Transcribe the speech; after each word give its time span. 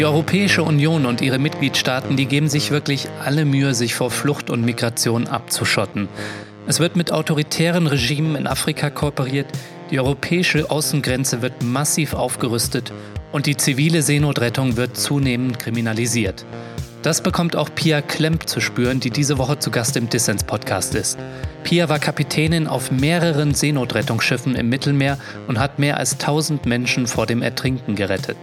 Die 0.00 0.06
Europäische 0.06 0.62
Union 0.62 1.04
und 1.04 1.20
ihre 1.20 1.38
Mitgliedstaaten, 1.38 2.16
die 2.16 2.24
geben 2.24 2.48
sich 2.48 2.70
wirklich 2.70 3.06
alle 3.22 3.44
Mühe, 3.44 3.74
sich 3.74 3.94
vor 3.94 4.10
Flucht 4.10 4.48
und 4.48 4.64
Migration 4.64 5.26
abzuschotten. 5.26 6.08
Es 6.66 6.80
wird 6.80 6.96
mit 6.96 7.12
autoritären 7.12 7.86
Regimen 7.86 8.34
in 8.34 8.46
Afrika 8.46 8.88
kooperiert, 8.88 9.48
die 9.90 10.00
europäische 10.00 10.70
Außengrenze 10.70 11.42
wird 11.42 11.62
massiv 11.62 12.14
aufgerüstet 12.14 12.94
und 13.30 13.44
die 13.44 13.58
zivile 13.58 14.00
Seenotrettung 14.00 14.78
wird 14.78 14.96
zunehmend 14.96 15.58
kriminalisiert. 15.58 16.46
Das 17.02 17.22
bekommt 17.22 17.56
auch 17.56 17.70
Pia 17.74 18.02
Klemp 18.02 18.46
zu 18.46 18.60
spüren, 18.60 19.00
die 19.00 19.08
diese 19.08 19.38
Woche 19.38 19.58
zu 19.58 19.70
Gast 19.70 19.96
im 19.96 20.10
Dissens-Podcast 20.10 20.94
ist. 20.94 21.18
Pia 21.64 21.88
war 21.88 21.98
Kapitänin 21.98 22.66
auf 22.66 22.90
mehreren 22.90 23.54
Seenotrettungsschiffen 23.54 24.54
im 24.54 24.68
Mittelmeer 24.68 25.16
und 25.48 25.58
hat 25.58 25.78
mehr 25.78 25.96
als 25.96 26.12
1000 26.12 26.66
Menschen 26.66 27.06
vor 27.06 27.24
dem 27.24 27.40
Ertrinken 27.40 27.94
gerettet. 27.94 28.36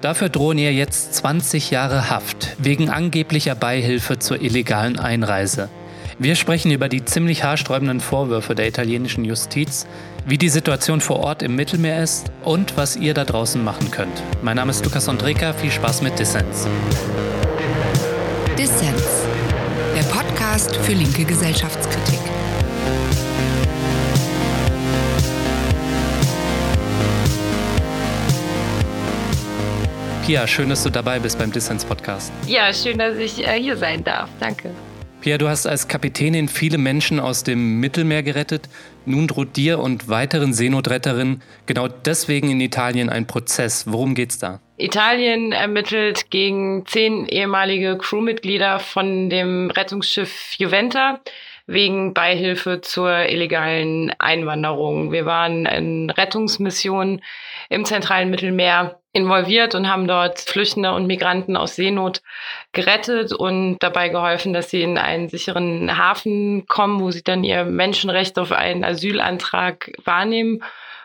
Dafür 0.00 0.28
drohen 0.28 0.58
ihr 0.58 0.72
jetzt 0.72 1.14
20 1.14 1.72
Jahre 1.72 2.08
Haft 2.08 2.56
wegen 2.58 2.88
angeblicher 2.88 3.56
Beihilfe 3.56 4.20
zur 4.20 4.40
illegalen 4.40 4.96
Einreise. 4.96 5.68
Wir 6.16 6.36
sprechen 6.36 6.70
über 6.70 6.88
die 6.88 7.04
ziemlich 7.04 7.42
haarsträubenden 7.42 7.98
Vorwürfe 7.98 8.54
der 8.54 8.68
italienischen 8.68 9.24
Justiz, 9.24 9.88
wie 10.24 10.38
die 10.38 10.50
Situation 10.50 11.00
vor 11.00 11.18
Ort 11.18 11.42
im 11.42 11.56
Mittelmeer 11.56 12.00
ist 12.00 12.30
und 12.44 12.76
was 12.76 12.94
ihr 12.94 13.14
da 13.14 13.24
draußen 13.24 13.62
machen 13.64 13.90
könnt. 13.90 14.22
Mein 14.40 14.54
Name 14.54 14.70
ist 14.70 14.84
Lukas 14.84 15.08
Andreka, 15.08 15.52
viel 15.52 15.72
Spaß 15.72 16.02
mit 16.02 16.16
Dissens. 16.16 16.68
Dissens, 18.58 19.26
der 19.96 20.02
Podcast 20.04 20.76
für 20.76 20.92
linke 20.92 21.24
Gesellschaftskritik. 21.24 22.20
Pia, 30.24 30.46
schön, 30.46 30.68
dass 30.68 30.84
du 30.84 30.90
dabei 30.90 31.18
bist 31.18 31.36
beim 31.36 31.50
Dissens 31.50 31.84
Podcast. 31.84 32.32
Ja, 32.46 32.72
schön, 32.72 32.98
dass 32.98 33.16
ich 33.16 33.44
äh, 33.44 33.60
hier 33.60 33.76
sein 33.76 34.04
darf. 34.04 34.30
Danke. 34.38 34.70
Pia, 35.24 35.38
du 35.38 35.48
hast 35.48 35.66
als 35.66 35.88
Kapitänin 35.88 36.48
viele 36.48 36.76
Menschen 36.76 37.18
aus 37.18 37.44
dem 37.44 37.80
Mittelmeer 37.80 38.22
gerettet. 38.22 38.68
Nun 39.06 39.26
droht 39.26 39.56
dir 39.56 39.78
und 39.78 40.10
weiteren 40.10 40.52
Seenotretterinnen 40.52 41.40
genau 41.64 41.88
deswegen 41.88 42.50
in 42.50 42.60
Italien 42.60 43.08
ein 43.08 43.26
Prozess. 43.26 43.90
Worum 43.90 44.14
geht's 44.14 44.38
da? 44.38 44.60
Italien 44.76 45.52
ermittelt 45.52 46.30
gegen 46.30 46.84
zehn 46.84 47.26
ehemalige 47.26 47.96
Crewmitglieder 47.96 48.80
von 48.80 49.30
dem 49.30 49.70
Rettungsschiff 49.70 50.56
Juventa 50.58 51.20
wegen 51.66 52.12
Beihilfe 52.12 52.80
zur 52.80 53.10
illegalen 53.28 54.12
Einwanderung. 54.18 55.12
Wir 55.12 55.24
waren 55.24 55.66
in 55.66 56.10
Rettungsmissionen 56.10 57.22
im 57.70 57.84
zentralen 57.84 58.30
Mittelmeer 58.30 59.00
involviert 59.14 59.74
und 59.74 59.88
haben 59.88 60.06
dort 60.06 60.40
Flüchtende 60.40 60.92
und 60.92 61.06
Migranten 61.06 61.56
aus 61.56 61.76
Seenot 61.76 62.20
gerettet 62.72 63.32
und 63.32 63.78
dabei 63.78 64.08
geholfen, 64.08 64.52
dass 64.52 64.70
sie 64.70 64.82
in 64.82 64.98
einen 64.98 65.28
sicheren 65.28 65.96
Hafen 65.96 66.66
kommen, 66.66 67.00
wo 67.00 67.10
sie 67.10 67.22
dann 67.22 67.44
ihr 67.44 67.64
Menschenrecht 67.64 68.38
auf 68.38 68.52
einen 68.52 68.84
Asylantrag 68.84 69.92
wahrnehmen 70.04 70.62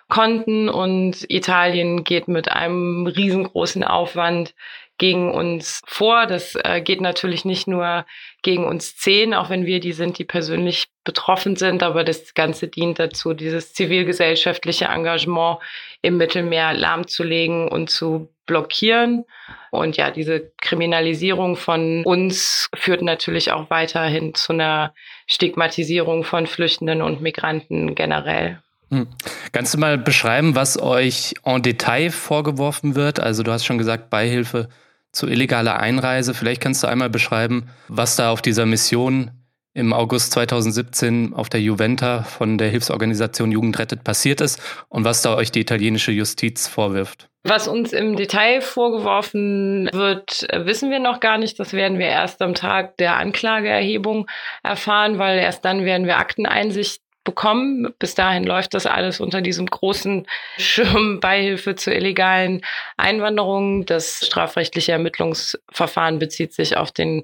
konnten. 0.10 0.68
Und 0.70 1.26
Italien 1.30 2.04
geht 2.04 2.28
mit 2.28 2.52
einem 2.52 3.06
riesengroßen 3.06 3.84
Aufwand 3.84 4.56
gegen 4.98 5.32
uns 5.32 5.82
vor. 5.86 6.26
Das 6.26 6.56
äh, 6.56 6.82
geht 6.82 7.02
natürlich 7.02 7.46
nicht 7.46 7.68
nur 7.68 8.06
gegen 8.42 8.66
uns 8.66 8.96
zehn, 8.96 9.34
auch 9.34 9.50
wenn 9.50 9.66
wir 9.66 9.80
die 9.80 9.92
sind, 9.92 10.18
die 10.18 10.26
persönlich 10.26 10.88
betroffen 11.04 11.56
sind, 11.56 11.84
aber 11.84 12.04
das 12.04 12.34
Ganze 12.34 12.68
dient 12.68 13.00
dazu, 13.00 13.34
dieses 13.34 13.74
zivilgesellschaftliche 13.74 14.86
Engagement 14.86 15.60
im 16.02 16.18
Mittelmeer 16.18 16.74
lahmzulegen 16.74 17.68
und 17.68 17.90
zu 17.90 18.30
blockieren. 18.46 19.26
Und 19.72 19.98
ja, 19.98 20.10
diese 20.12 20.52
Kriminalisierung 20.62 21.56
von 21.56 22.04
uns 22.04 22.70
führt 22.76 23.02
natürlich 23.02 23.52
auch 23.52 23.70
weiterhin 23.70 24.34
zu 24.34 24.54
einer 24.54 24.94
Stigmatisierung 25.28 26.24
von 26.24 26.48
Flüchtenden 26.48 27.02
und 27.02 27.22
Migranten 27.22 27.94
generell. 27.94 28.60
Hm. 28.90 29.08
Kannst 29.52 29.76
du 29.76 29.78
mal 29.78 29.98
beschreiben, 29.98 30.56
was 30.56 30.82
euch 30.82 31.36
en 31.44 31.62
Detail 31.62 32.10
vorgeworfen 32.10 32.96
wird? 32.96 33.20
Also 33.20 33.44
du 33.44 33.52
hast 33.52 33.66
schon 33.66 33.78
gesagt, 33.78 34.10
Beihilfe 34.10 34.70
zu 35.12 35.28
illegaler 35.28 35.80
Einreise. 35.80 36.34
Vielleicht 36.34 36.62
kannst 36.62 36.84
du 36.84 36.88
einmal 36.88 37.10
beschreiben, 37.10 37.70
was 37.88 38.16
da 38.16 38.32
auf 38.32 38.42
dieser 38.42 38.66
Mission 38.66 39.32
im 39.74 39.94
August 39.94 40.32
2017 40.34 41.34
auf 41.34 41.48
der 41.50 41.62
Juventa 41.62 42.24
von 42.24 42.58
der 42.58 42.70
Hilfsorganisation 42.70 43.52
Jugend 43.52 43.78
rettet 43.80 44.04
passiert 44.04 44.42
ist 44.42 44.62
und 44.90 45.06
was 45.06 45.22
da 45.22 45.36
euch 45.36 45.52
die 45.52 45.62
italienische 45.62 46.12
Justiz 46.12 46.68
vorwirft. 46.68 47.30
Was 47.44 47.68
uns 47.68 47.94
im 47.94 48.18
Detail 48.18 48.62
vorgeworfen 48.62 49.90
wird, 49.94 50.46
wissen 50.66 50.92
wir 50.92 51.00
noch 51.00 51.22
gar 51.22 51.38
nicht. 51.38 51.58
Das 51.60 51.72
werden 51.72 51.98
wir 51.98 52.08
erst 52.08 52.42
am 52.42 52.54
Tag 52.54 52.98
der 52.98 53.16
Anklageerhebung 53.16 54.28
erfahren, 54.64 55.20
weil 55.20 55.40
erst 55.40 55.64
dann 55.64 55.86
werden 55.86 56.06
wir 56.06 56.18
Akteneinsicht 56.18 57.02
bekommen. 57.30 57.94
Bis 58.00 58.16
dahin 58.16 58.44
läuft 58.44 58.74
das 58.74 58.88
alles 58.88 59.20
unter 59.20 59.42
diesem 59.42 59.68
großen 59.68 60.26
Schirm 60.58 61.20
Beihilfe 61.20 61.76
zur 61.76 61.94
illegalen 61.94 62.62
Einwanderung. 62.98 63.86
Das 63.86 64.26
strafrechtliche 64.26 64.94
Ermittlungsverfahren 64.94 66.18
bezieht 66.18 66.54
sich 66.54 66.76
auf 66.76 66.92
den 66.92 67.24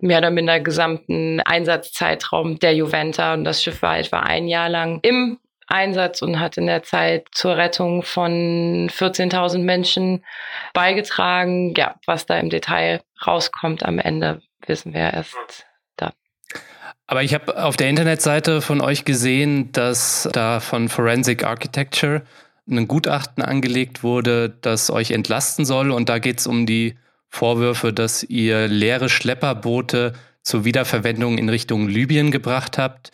mehr 0.00 0.18
oder 0.18 0.30
minder 0.30 0.60
gesamten 0.60 1.40
Einsatzzeitraum 1.40 2.58
der 2.58 2.74
Juventa. 2.74 3.32
Und 3.32 3.44
das 3.44 3.62
Schiff 3.62 3.80
war 3.80 3.98
etwa 3.98 4.20
ein 4.20 4.48
Jahr 4.48 4.68
lang 4.68 5.00
im 5.02 5.38
Einsatz 5.66 6.20
und 6.20 6.40
hat 6.40 6.58
in 6.58 6.66
der 6.66 6.82
Zeit 6.82 7.28
zur 7.32 7.56
Rettung 7.56 8.02
von 8.02 8.90
14.000 8.90 9.60
Menschen 9.60 10.24
beigetragen. 10.74 11.72
Ja, 11.74 11.94
was 12.04 12.26
da 12.26 12.38
im 12.38 12.50
Detail 12.50 13.00
rauskommt 13.26 13.82
am 13.82 13.98
Ende, 13.98 14.42
wissen 14.66 14.92
wir 14.92 15.12
erst 15.12 15.67
aber 17.06 17.22
ich 17.22 17.34
habe 17.34 17.62
auf 17.62 17.76
der 17.76 17.88
Internetseite 17.88 18.60
von 18.60 18.80
euch 18.80 19.04
gesehen, 19.04 19.72
dass 19.72 20.28
da 20.32 20.60
von 20.60 20.88
Forensic 20.88 21.44
Architecture 21.44 22.22
ein 22.68 22.86
Gutachten 22.86 23.42
angelegt 23.42 24.02
wurde, 24.02 24.50
das 24.60 24.90
euch 24.90 25.10
entlasten 25.10 25.64
soll. 25.64 25.90
Und 25.90 26.08
da 26.08 26.18
geht 26.18 26.40
es 26.40 26.46
um 26.46 26.66
die 26.66 26.96
Vorwürfe, 27.28 27.92
dass 27.92 28.22
ihr 28.22 28.68
leere 28.68 29.08
Schlepperboote 29.08 30.12
zur 30.42 30.64
Wiederverwendung 30.64 31.38
in 31.38 31.48
Richtung 31.48 31.88
Libyen 31.88 32.30
gebracht 32.30 32.78
habt 32.78 33.10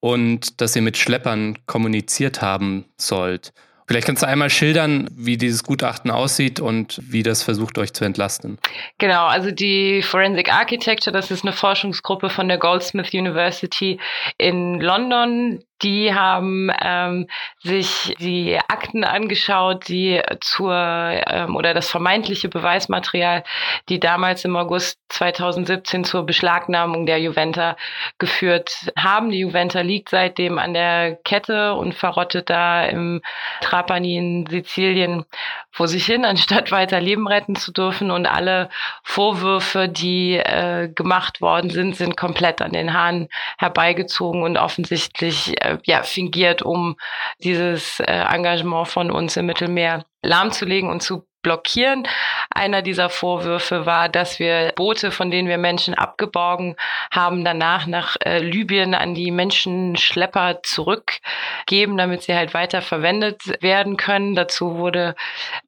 und 0.00 0.60
dass 0.60 0.76
ihr 0.76 0.82
mit 0.82 0.96
Schleppern 0.96 1.58
kommuniziert 1.66 2.40
haben 2.42 2.84
sollt. 2.96 3.52
Vielleicht 3.88 4.06
kannst 4.06 4.22
du 4.22 4.26
einmal 4.26 4.50
schildern, 4.50 5.08
wie 5.16 5.38
dieses 5.38 5.64
Gutachten 5.64 6.10
aussieht 6.10 6.60
und 6.60 7.00
wie 7.02 7.22
das 7.22 7.42
versucht, 7.42 7.78
euch 7.78 7.94
zu 7.94 8.04
entlasten. 8.04 8.58
Genau, 8.98 9.24
also 9.26 9.50
die 9.50 10.02
Forensic 10.02 10.52
Architecture, 10.52 11.10
das 11.10 11.30
ist 11.30 11.42
eine 11.42 11.54
Forschungsgruppe 11.54 12.28
von 12.28 12.48
der 12.48 12.58
Goldsmith 12.58 13.14
University 13.14 13.98
in 14.36 14.78
London, 14.78 15.64
die 15.82 16.14
haben 16.14 16.70
ähm, 16.82 17.28
sich 17.60 18.14
die 18.18 18.58
Akten 18.68 19.04
angeschaut, 19.04 19.88
die 19.88 20.20
zur 20.40 20.74
ähm, 20.74 21.56
oder 21.56 21.74
das 21.74 21.88
vermeintliche 21.88 22.48
Beweismaterial, 22.48 23.44
die 23.88 24.00
damals 24.00 24.44
im 24.44 24.56
August 24.56 24.98
2017 25.10 26.04
zur 26.04 26.26
Beschlagnahmung 26.26 27.06
der 27.06 27.20
Juventa 27.20 27.76
geführt 28.18 28.90
haben. 28.96 29.30
Die 29.30 29.40
Juventa 29.40 29.80
liegt 29.80 30.10
seitdem 30.10 30.58
an 30.58 30.74
der 30.74 31.16
Kette 31.24 31.74
und 31.74 31.94
verrottet 31.94 32.50
da 32.50 32.84
im 32.84 33.22
Trapani 33.60 34.16
in 34.16 34.46
Sizilien 34.46 35.24
vor 35.70 35.88
sich 35.88 36.04
hin, 36.06 36.24
anstatt 36.24 36.72
weiter 36.72 37.00
Leben 37.00 37.26
retten 37.26 37.56
zu 37.56 37.72
dürfen. 37.72 38.10
Und 38.10 38.26
alle 38.26 38.68
Vorwürfe, 39.02 39.88
die 39.88 40.36
äh, 40.36 40.88
gemacht 40.88 41.40
worden 41.40 41.70
sind, 41.70 41.96
sind 41.96 42.16
komplett 42.16 42.60
an 42.60 42.72
den 42.72 42.92
Haaren 42.92 43.28
herbeigezogen 43.58 44.42
und 44.42 44.56
offensichtlich 44.56 45.54
ja, 45.84 46.02
fingiert, 46.02 46.62
um 46.62 46.96
dieses 47.42 48.00
äh, 48.00 48.04
Engagement 48.04 48.88
von 48.88 49.10
uns 49.10 49.36
im 49.36 49.46
Mittelmeer 49.46 50.04
lahmzulegen 50.22 50.90
und 50.90 51.02
zu 51.02 51.27
blockieren. 51.42 52.06
Einer 52.50 52.82
dieser 52.82 53.10
Vorwürfe 53.10 53.86
war, 53.86 54.08
dass 54.08 54.38
wir 54.38 54.72
Boote, 54.74 55.10
von 55.10 55.30
denen 55.30 55.48
wir 55.48 55.58
Menschen 55.58 55.94
abgeborgen 55.94 56.76
haben, 57.10 57.44
danach 57.44 57.86
nach 57.86 58.16
äh, 58.24 58.38
Libyen 58.38 58.94
an 58.94 59.14
die 59.14 59.30
Menschenschlepper 59.30 60.60
zurückgeben, 60.62 61.96
damit 61.96 62.22
sie 62.22 62.34
halt 62.34 62.54
weiter 62.54 62.82
verwendet 62.82 63.42
werden 63.62 63.96
können. 63.96 64.34
Dazu 64.34 64.76
wurde 64.76 65.14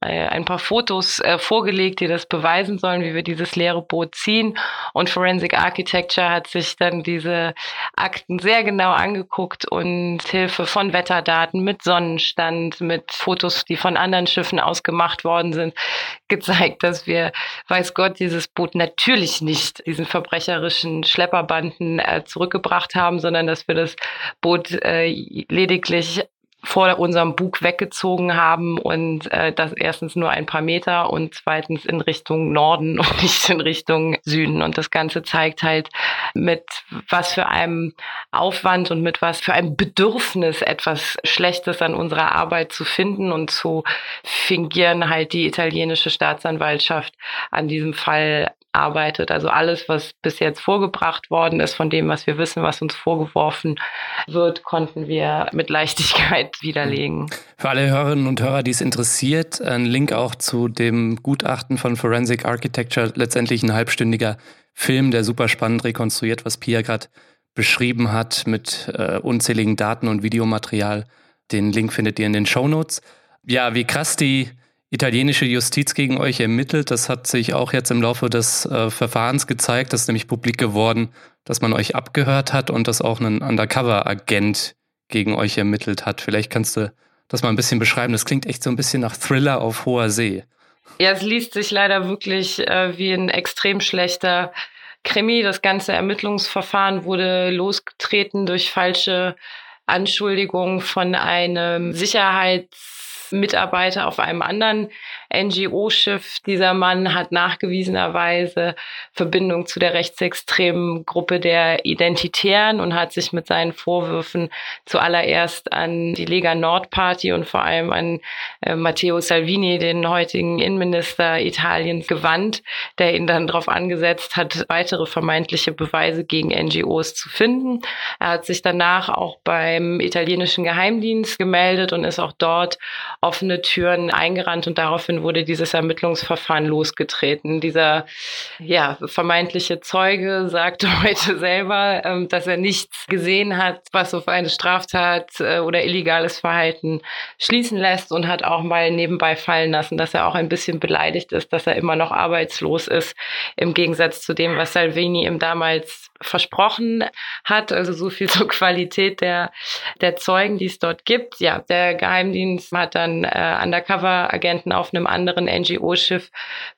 äh, 0.00 0.26
ein 0.26 0.44
paar 0.44 0.58
Fotos 0.58 1.20
äh, 1.20 1.38
vorgelegt, 1.38 2.00
die 2.00 2.08
das 2.08 2.26
beweisen 2.26 2.78
sollen, 2.78 3.02
wie 3.02 3.14
wir 3.14 3.22
dieses 3.22 3.56
leere 3.56 3.82
Boot 3.82 4.14
ziehen. 4.14 4.58
Und 4.92 5.10
Forensic 5.10 5.56
Architecture 5.58 6.30
hat 6.30 6.46
sich 6.46 6.76
dann 6.76 7.02
diese 7.02 7.54
Akten 7.96 8.38
sehr 8.38 8.64
genau 8.64 8.92
angeguckt 8.92 9.66
und 9.70 10.22
Hilfe 10.22 10.66
von 10.66 10.92
Wetterdaten 10.92 11.62
mit 11.62 11.82
Sonnenstand, 11.82 12.80
mit 12.80 13.12
Fotos, 13.12 13.64
die 13.64 13.76
von 13.76 13.96
anderen 13.96 14.26
Schiffen 14.26 14.60
ausgemacht 14.60 15.24
worden 15.24 15.52
sind, 15.52 15.69
gezeigt, 16.28 16.82
dass 16.82 17.06
wir, 17.06 17.32
weiß 17.68 17.94
Gott, 17.94 18.18
dieses 18.18 18.48
Boot 18.48 18.74
natürlich 18.74 19.40
nicht 19.40 19.84
diesen 19.86 20.06
verbrecherischen 20.06 21.04
Schlepperbanden 21.04 21.98
äh, 21.98 22.24
zurückgebracht 22.24 22.94
haben, 22.94 23.20
sondern 23.20 23.46
dass 23.46 23.66
wir 23.68 23.74
das 23.74 23.96
Boot 24.40 24.70
äh, 24.70 25.08
lediglich 25.48 26.22
vor 26.62 26.98
unserem 26.98 27.36
Bug 27.36 27.62
weggezogen 27.62 28.36
haben 28.36 28.78
und 28.78 29.30
äh, 29.32 29.52
das 29.52 29.72
erstens 29.72 30.16
nur 30.16 30.30
ein 30.30 30.46
paar 30.46 30.60
Meter 30.60 31.10
und 31.10 31.34
zweitens 31.34 31.84
in 31.84 32.00
Richtung 32.00 32.52
Norden 32.52 32.98
und 32.98 33.22
nicht 33.22 33.48
in 33.48 33.60
Richtung 33.60 34.18
Süden. 34.22 34.62
Und 34.62 34.76
das 34.78 34.90
Ganze 34.90 35.22
zeigt 35.22 35.62
halt, 35.62 35.88
mit 36.34 36.64
was 37.08 37.34
für 37.34 37.46
einem 37.46 37.94
Aufwand 38.30 38.90
und 38.90 39.02
mit 39.02 39.22
was 39.22 39.40
für 39.40 39.52
einem 39.52 39.76
Bedürfnis 39.76 40.62
etwas 40.62 41.16
Schlechtes 41.24 41.82
an 41.82 41.94
unserer 41.94 42.32
Arbeit 42.32 42.72
zu 42.72 42.84
finden 42.84 43.32
und 43.32 43.50
zu 43.50 43.84
fingieren 44.22 45.08
halt 45.08 45.32
die 45.32 45.46
italienische 45.46 46.10
Staatsanwaltschaft 46.10 47.14
an 47.50 47.68
diesem 47.68 47.94
Fall 47.94 48.52
arbeitet. 48.72 49.30
Also 49.30 49.48
alles, 49.48 49.88
was 49.88 50.12
bis 50.22 50.38
jetzt 50.38 50.60
vorgebracht 50.60 51.30
worden 51.30 51.60
ist, 51.60 51.74
von 51.74 51.90
dem, 51.90 52.08
was 52.08 52.26
wir 52.26 52.38
wissen, 52.38 52.62
was 52.62 52.80
uns 52.80 52.94
vorgeworfen 52.94 53.76
wird, 54.26 54.62
konnten 54.62 55.08
wir 55.08 55.48
mit 55.52 55.70
Leichtigkeit 55.70 56.56
widerlegen. 56.60 57.30
Für 57.58 57.70
alle 57.70 57.90
Hörerinnen 57.90 58.26
und 58.26 58.40
Hörer, 58.40 58.62
die 58.62 58.70
es 58.70 58.80
interessiert, 58.80 59.60
ein 59.60 59.84
Link 59.84 60.12
auch 60.12 60.34
zu 60.34 60.68
dem 60.68 61.16
Gutachten 61.22 61.78
von 61.78 61.96
Forensic 61.96 62.44
Architecture, 62.44 63.12
letztendlich 63.14 63.62
ein 63.62 63.72
halbstündiger 63.72 64.36
Film, 64.72 65.10
der 65.10 65.24
super 65.24 65.48
spannend 65.48 65.84
rekonstruiert, 65.84 66.44
was 66.44 66.56
Pia 66.56 66.82
gerade 66.82 67.08
beschrieben 67.54 68.12
hat 68.12 68.46
mit 68.46 68.90
äh, 68.94 69.18
unzähligen 69.18 69.76
Daten 69.76 70.06
und 70.06 70.22
Videomaterial. 70.22 71.04
Den 71.50 71.72
Link 71.72 71.92
findet 71.92 72.18
ihr 72.18 72.26
in 72.26 72.32
den 72.32 72.46
Show 72.46 72.68
Notes. 72.68 73.02
Ja, 73.44 73.74
wie 73.74 73.84
krass 73.84 74.16
die 74.16 74.50
italienische 74.90 75.44
Justiz 75.44 75.94
gegen 75.94 76.18
euch 76.18 76.40
ermittelt. 76.40 76.90
Das 76.90 77.08
hat 77.08 77.26
sich 77.26 77.54
auch 77.54 77.72
jetzt 77.72 77.90
im 77.90 78.02
Laufe 78.02 78.28
des 78.28 78.66
äh, 78.66 78.90
Verfahrens 78.90 79.46
gezeigt. 79.46 79.92
Das 79.92 80.02
ist 80.02 80.08
nämlich 80.08 80.26
publik 80.26 80.58
geworden, 80.58 81.10
dass 81.44 81.60
man 81.60 81.72
euch 81.72 81.94
abgehört 81.94 82.52
hat 82.52 82.70
und 82.70 82.88
dass 82.88 83.00
auch 83.00 83.20
ein 83.20 83.40
Undercover-Agent 83.40 84.74
gegen 85.08 85.34
euch 85.34 85.58
ermittelt 85.58 86.06
hat. 86.06 86.20
Vielleicht 86.20 86.50
kannst 86.50 86.76
du 86.76 86.92
das 87.28 87.42
mal 87.42 87.50
ein 87.50 87.56
bisschen 87.56 87.78
beschreiben. 87.78 88.12
Das 88.12 88.24
klingt 88.24 88.46
echt 88.46 88.62
so 88.62 88.70
ein 88.70 88.76
bisschen 88.76 89.00
nach 89.00 89.16
Thriller 89.16 89.60
auf 89.60 89.86
hoher 89.86 90.10
See. 90.10 90.44
Ja, 90.98 91.12
es 91.12 91.22
liest 91.22 91.54
sich 91.54 91.70
leider 91.70 92.08
wirklich 92.08 92.66
äh, 92.66 92.98
wie 92.98 93.12
ein 93.12 93.28
extrem 93.28 93.80
schlechter 93.80 94.52
Krimi. 95.04 95.42
Das 95.42 95.62
ganze 95.62 95.92
Ermittlungsverfahren 95.92 97.04
wurde 97.04 97.50
losgetreten 97.50 98.44
durch 98.44 98.70
falsche 98.70 99.36
Anschuldigungen 99.86 100.80
von 100.80 101.14
einem 101.14 101.92
Sicherheits 101.92 102.99
Mitarbeiter 103.32 104.06
auf 104.06 104.18
einem 104.18 104.42
anderen 104.42 104.90
NGO-Schiff. 105.32 106.38
Dieser 106.46 106.74
Mann 106.74 107.14
hat 107.14 107.32
nachgewiesenerweise 107.32 108.74
Verbindung 109.12 109.66
zu 109.66 109.78
der 109.80 109.94
rechtsextremen 109.94 111.06
Gruppe 111.06 111.40
der 111.40 111.84
Identitären 111.84 112.80
und 112.80 112.94
hat 112.94 113.12
sich 113.12 113.32
mit 113.32 113.46
seinen 113.46 113.72
Vorwürfen 113.72 114.50
zuallererst 114.86 115.72
an 115.72 116.14
die 116.14 116.24
Lega 116.24 116.54
Nord 116.54 116.90
Party 116.90 117.32
und 117.32 117.46
vor 117.46 117.62
allem 117.62 117.92
an 117.92 118.20
äh, 118.60 118.74
Matteo 118.74 119.20
Salvini, 119.20 119.78
den 119.78 120.08
heutigen 120.08 120.58
Innenminister 120.58 121.40
Italiens, 121.40 122.06
gewandt, 122.06 122.62
der 122.98 123.14
ihn 123.14 123.26
dann 123.26 123.46
darauf 123.46 123.68
angesetzt 123.68 124.36
hat, 124.36 124.64
weitere 124.68 125.06
vermeintliche 125.06 125.72
Beweise 125.72 126.24
gegen 126.24 126.48
NGOs 126.48 127.14
zu 127.14 127.28
finden. 127.28 127.80
Er 128.18 128.28
hat 128.28 128.46
sich 128.46 128.62
danach 128.62 129.08
auch 129.08 129.38
beim 129.44 130.00
italienischen 130.00 130.64
Geheimdienst 130.64 131.38
gemeldet 131.38 131.92
und 131.92 132.04
ist 132.04 132.18
auch 132.18 132.32
dort 132.32 132.78
offene 133.20 133.62
Türen 133.62 134.10
eingerannt 134.10 134.66
und 134.66 134.78
daraufhin 134.78 135.19
wurde 135.22 135.44
dieses 135.44 135.74
Ermittlungsverfahren 135.74 136.66
losgetreten. 136.66 137.60
Dieser 137.60 138.06
ja, 138.58 138.98
vermeintliche 139.04 139.80
Zeuge 139.80 140.48
sagte 140.48 140.88
heute 141.02 141.38
selber, 141.38 142.02
ähm, 142.04 142.28
dass 142.28 142.46
er 142.46 142.56
nichts 142.56 143.06
gesehen 143.06 143.56
hat, 143.56 143.82
was 143.92 144.14
auf 144.14 144.28
eine 144.28 144.48
Straftat 144.48 145.40
äh, 145.40 145.58
oder 145.58 145.84
illegales 145.84 146.38
Verhalten 146.38 147.00
schließen 147.38 147.78
lässt 147.78 148.12
und 148.12 148.26
hat 148.26 148.44
auch 148.44 148.62
mal 148.62 148.90
nebenbei 148.90 149.36
fallen 149.36 149.72
lassen, 149.72 149.96
dass 149.96 150.14
er 150.14 150.26
auch 150.26 150.34
ein 150.34 150.48
bisschen 150.48 150.80
beleidigt 150.80 151.32
ist, 151.32 151.52
dass 151.52 151.66
er 151.66 151.76
immer 151.76 151.96
noch 151.96 152.12
arbeitslos 152.12 152.88
ist, 152.88 153.16
im 153.56 153.74
Gegensatz 153.74 154.22
zu 154.22 154.34
dem, 154.34 154.56
was 154.56 154.72
Salvini 154.72 155.26
ihm 155.26 155.38
damals 155.38 156.10
versprochen 156.20 157.04
hat. 157.44 157.72
Also 157.72 157.92
so 157.92 158.10
viel 158.10 158.28
zur 158.30 158.48
Qualität 158.48 159.20
der, 159.20 159.52
der 160.00 160.16
Zeugen, 160.16 160.58
die 160.58 160.66
es 160.66 160.78
dort 160.78 161.04
gibt. 161.04 161.40
Ja, 161.40 161.60
der 161.60 161.94
Geheimdienst 161.94 162.72
hat 162.72 162.94
dann 162.94 163.24
äh, 163.24 163.58
Undercover-Agenten 163.62 164.72
auf 164.72 164.92
einem 164.92 165.06
anderen 165.10 165.46
NGO-Schiff 165.46 166.30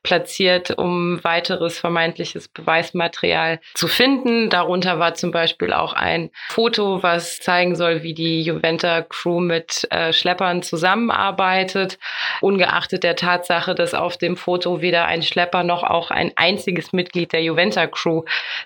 platziert, 0.02 0.70
um 0.70 1.22
weiteres 1.22 1.78
vermeintliches 1.78 2.48
Beweismaterial 2.48 3.60
zu 3.74 3.88
finden. 3.88 4.50
Darunter 4.50 4.98
war 4.98 5.14
zum 5.14 5.30
Beispiel 5.30 5.72
auch 5.72 5.92
ein 5.92 6.30
Foto, 6.48 7.02
was 7.02 7.38
zeigen 7.38 7.76
soll, 7.76 8.02
wie 8.02 8.14
die 8.14 8.42
Juventa-Crew 8.42 9.40
mit 9.40 9.86
äh, 9.90 10.12
Schleppern 10.12 10.62
zusammenarbeitet. 10.62 11.98
Ungeachtet 12.40 13.04
der 13.04 13.16
Tatsache, 13.16 13.74
dass 13.74 13.94
auf 13.94 14.16
dem 14.16 14.36
Foto 14.36 14.80
weder 14.80 15.06
ein 15.06 15.22
Schlepper 15.22 15.62
noch 15.62 15.82
auch 15.82 16.10
ein 16.10 16.32
einziges 16.36 16.92
Mitglied 16.92 17.32
der 17.32 17.42
Juventa-Crew 17.42 18.22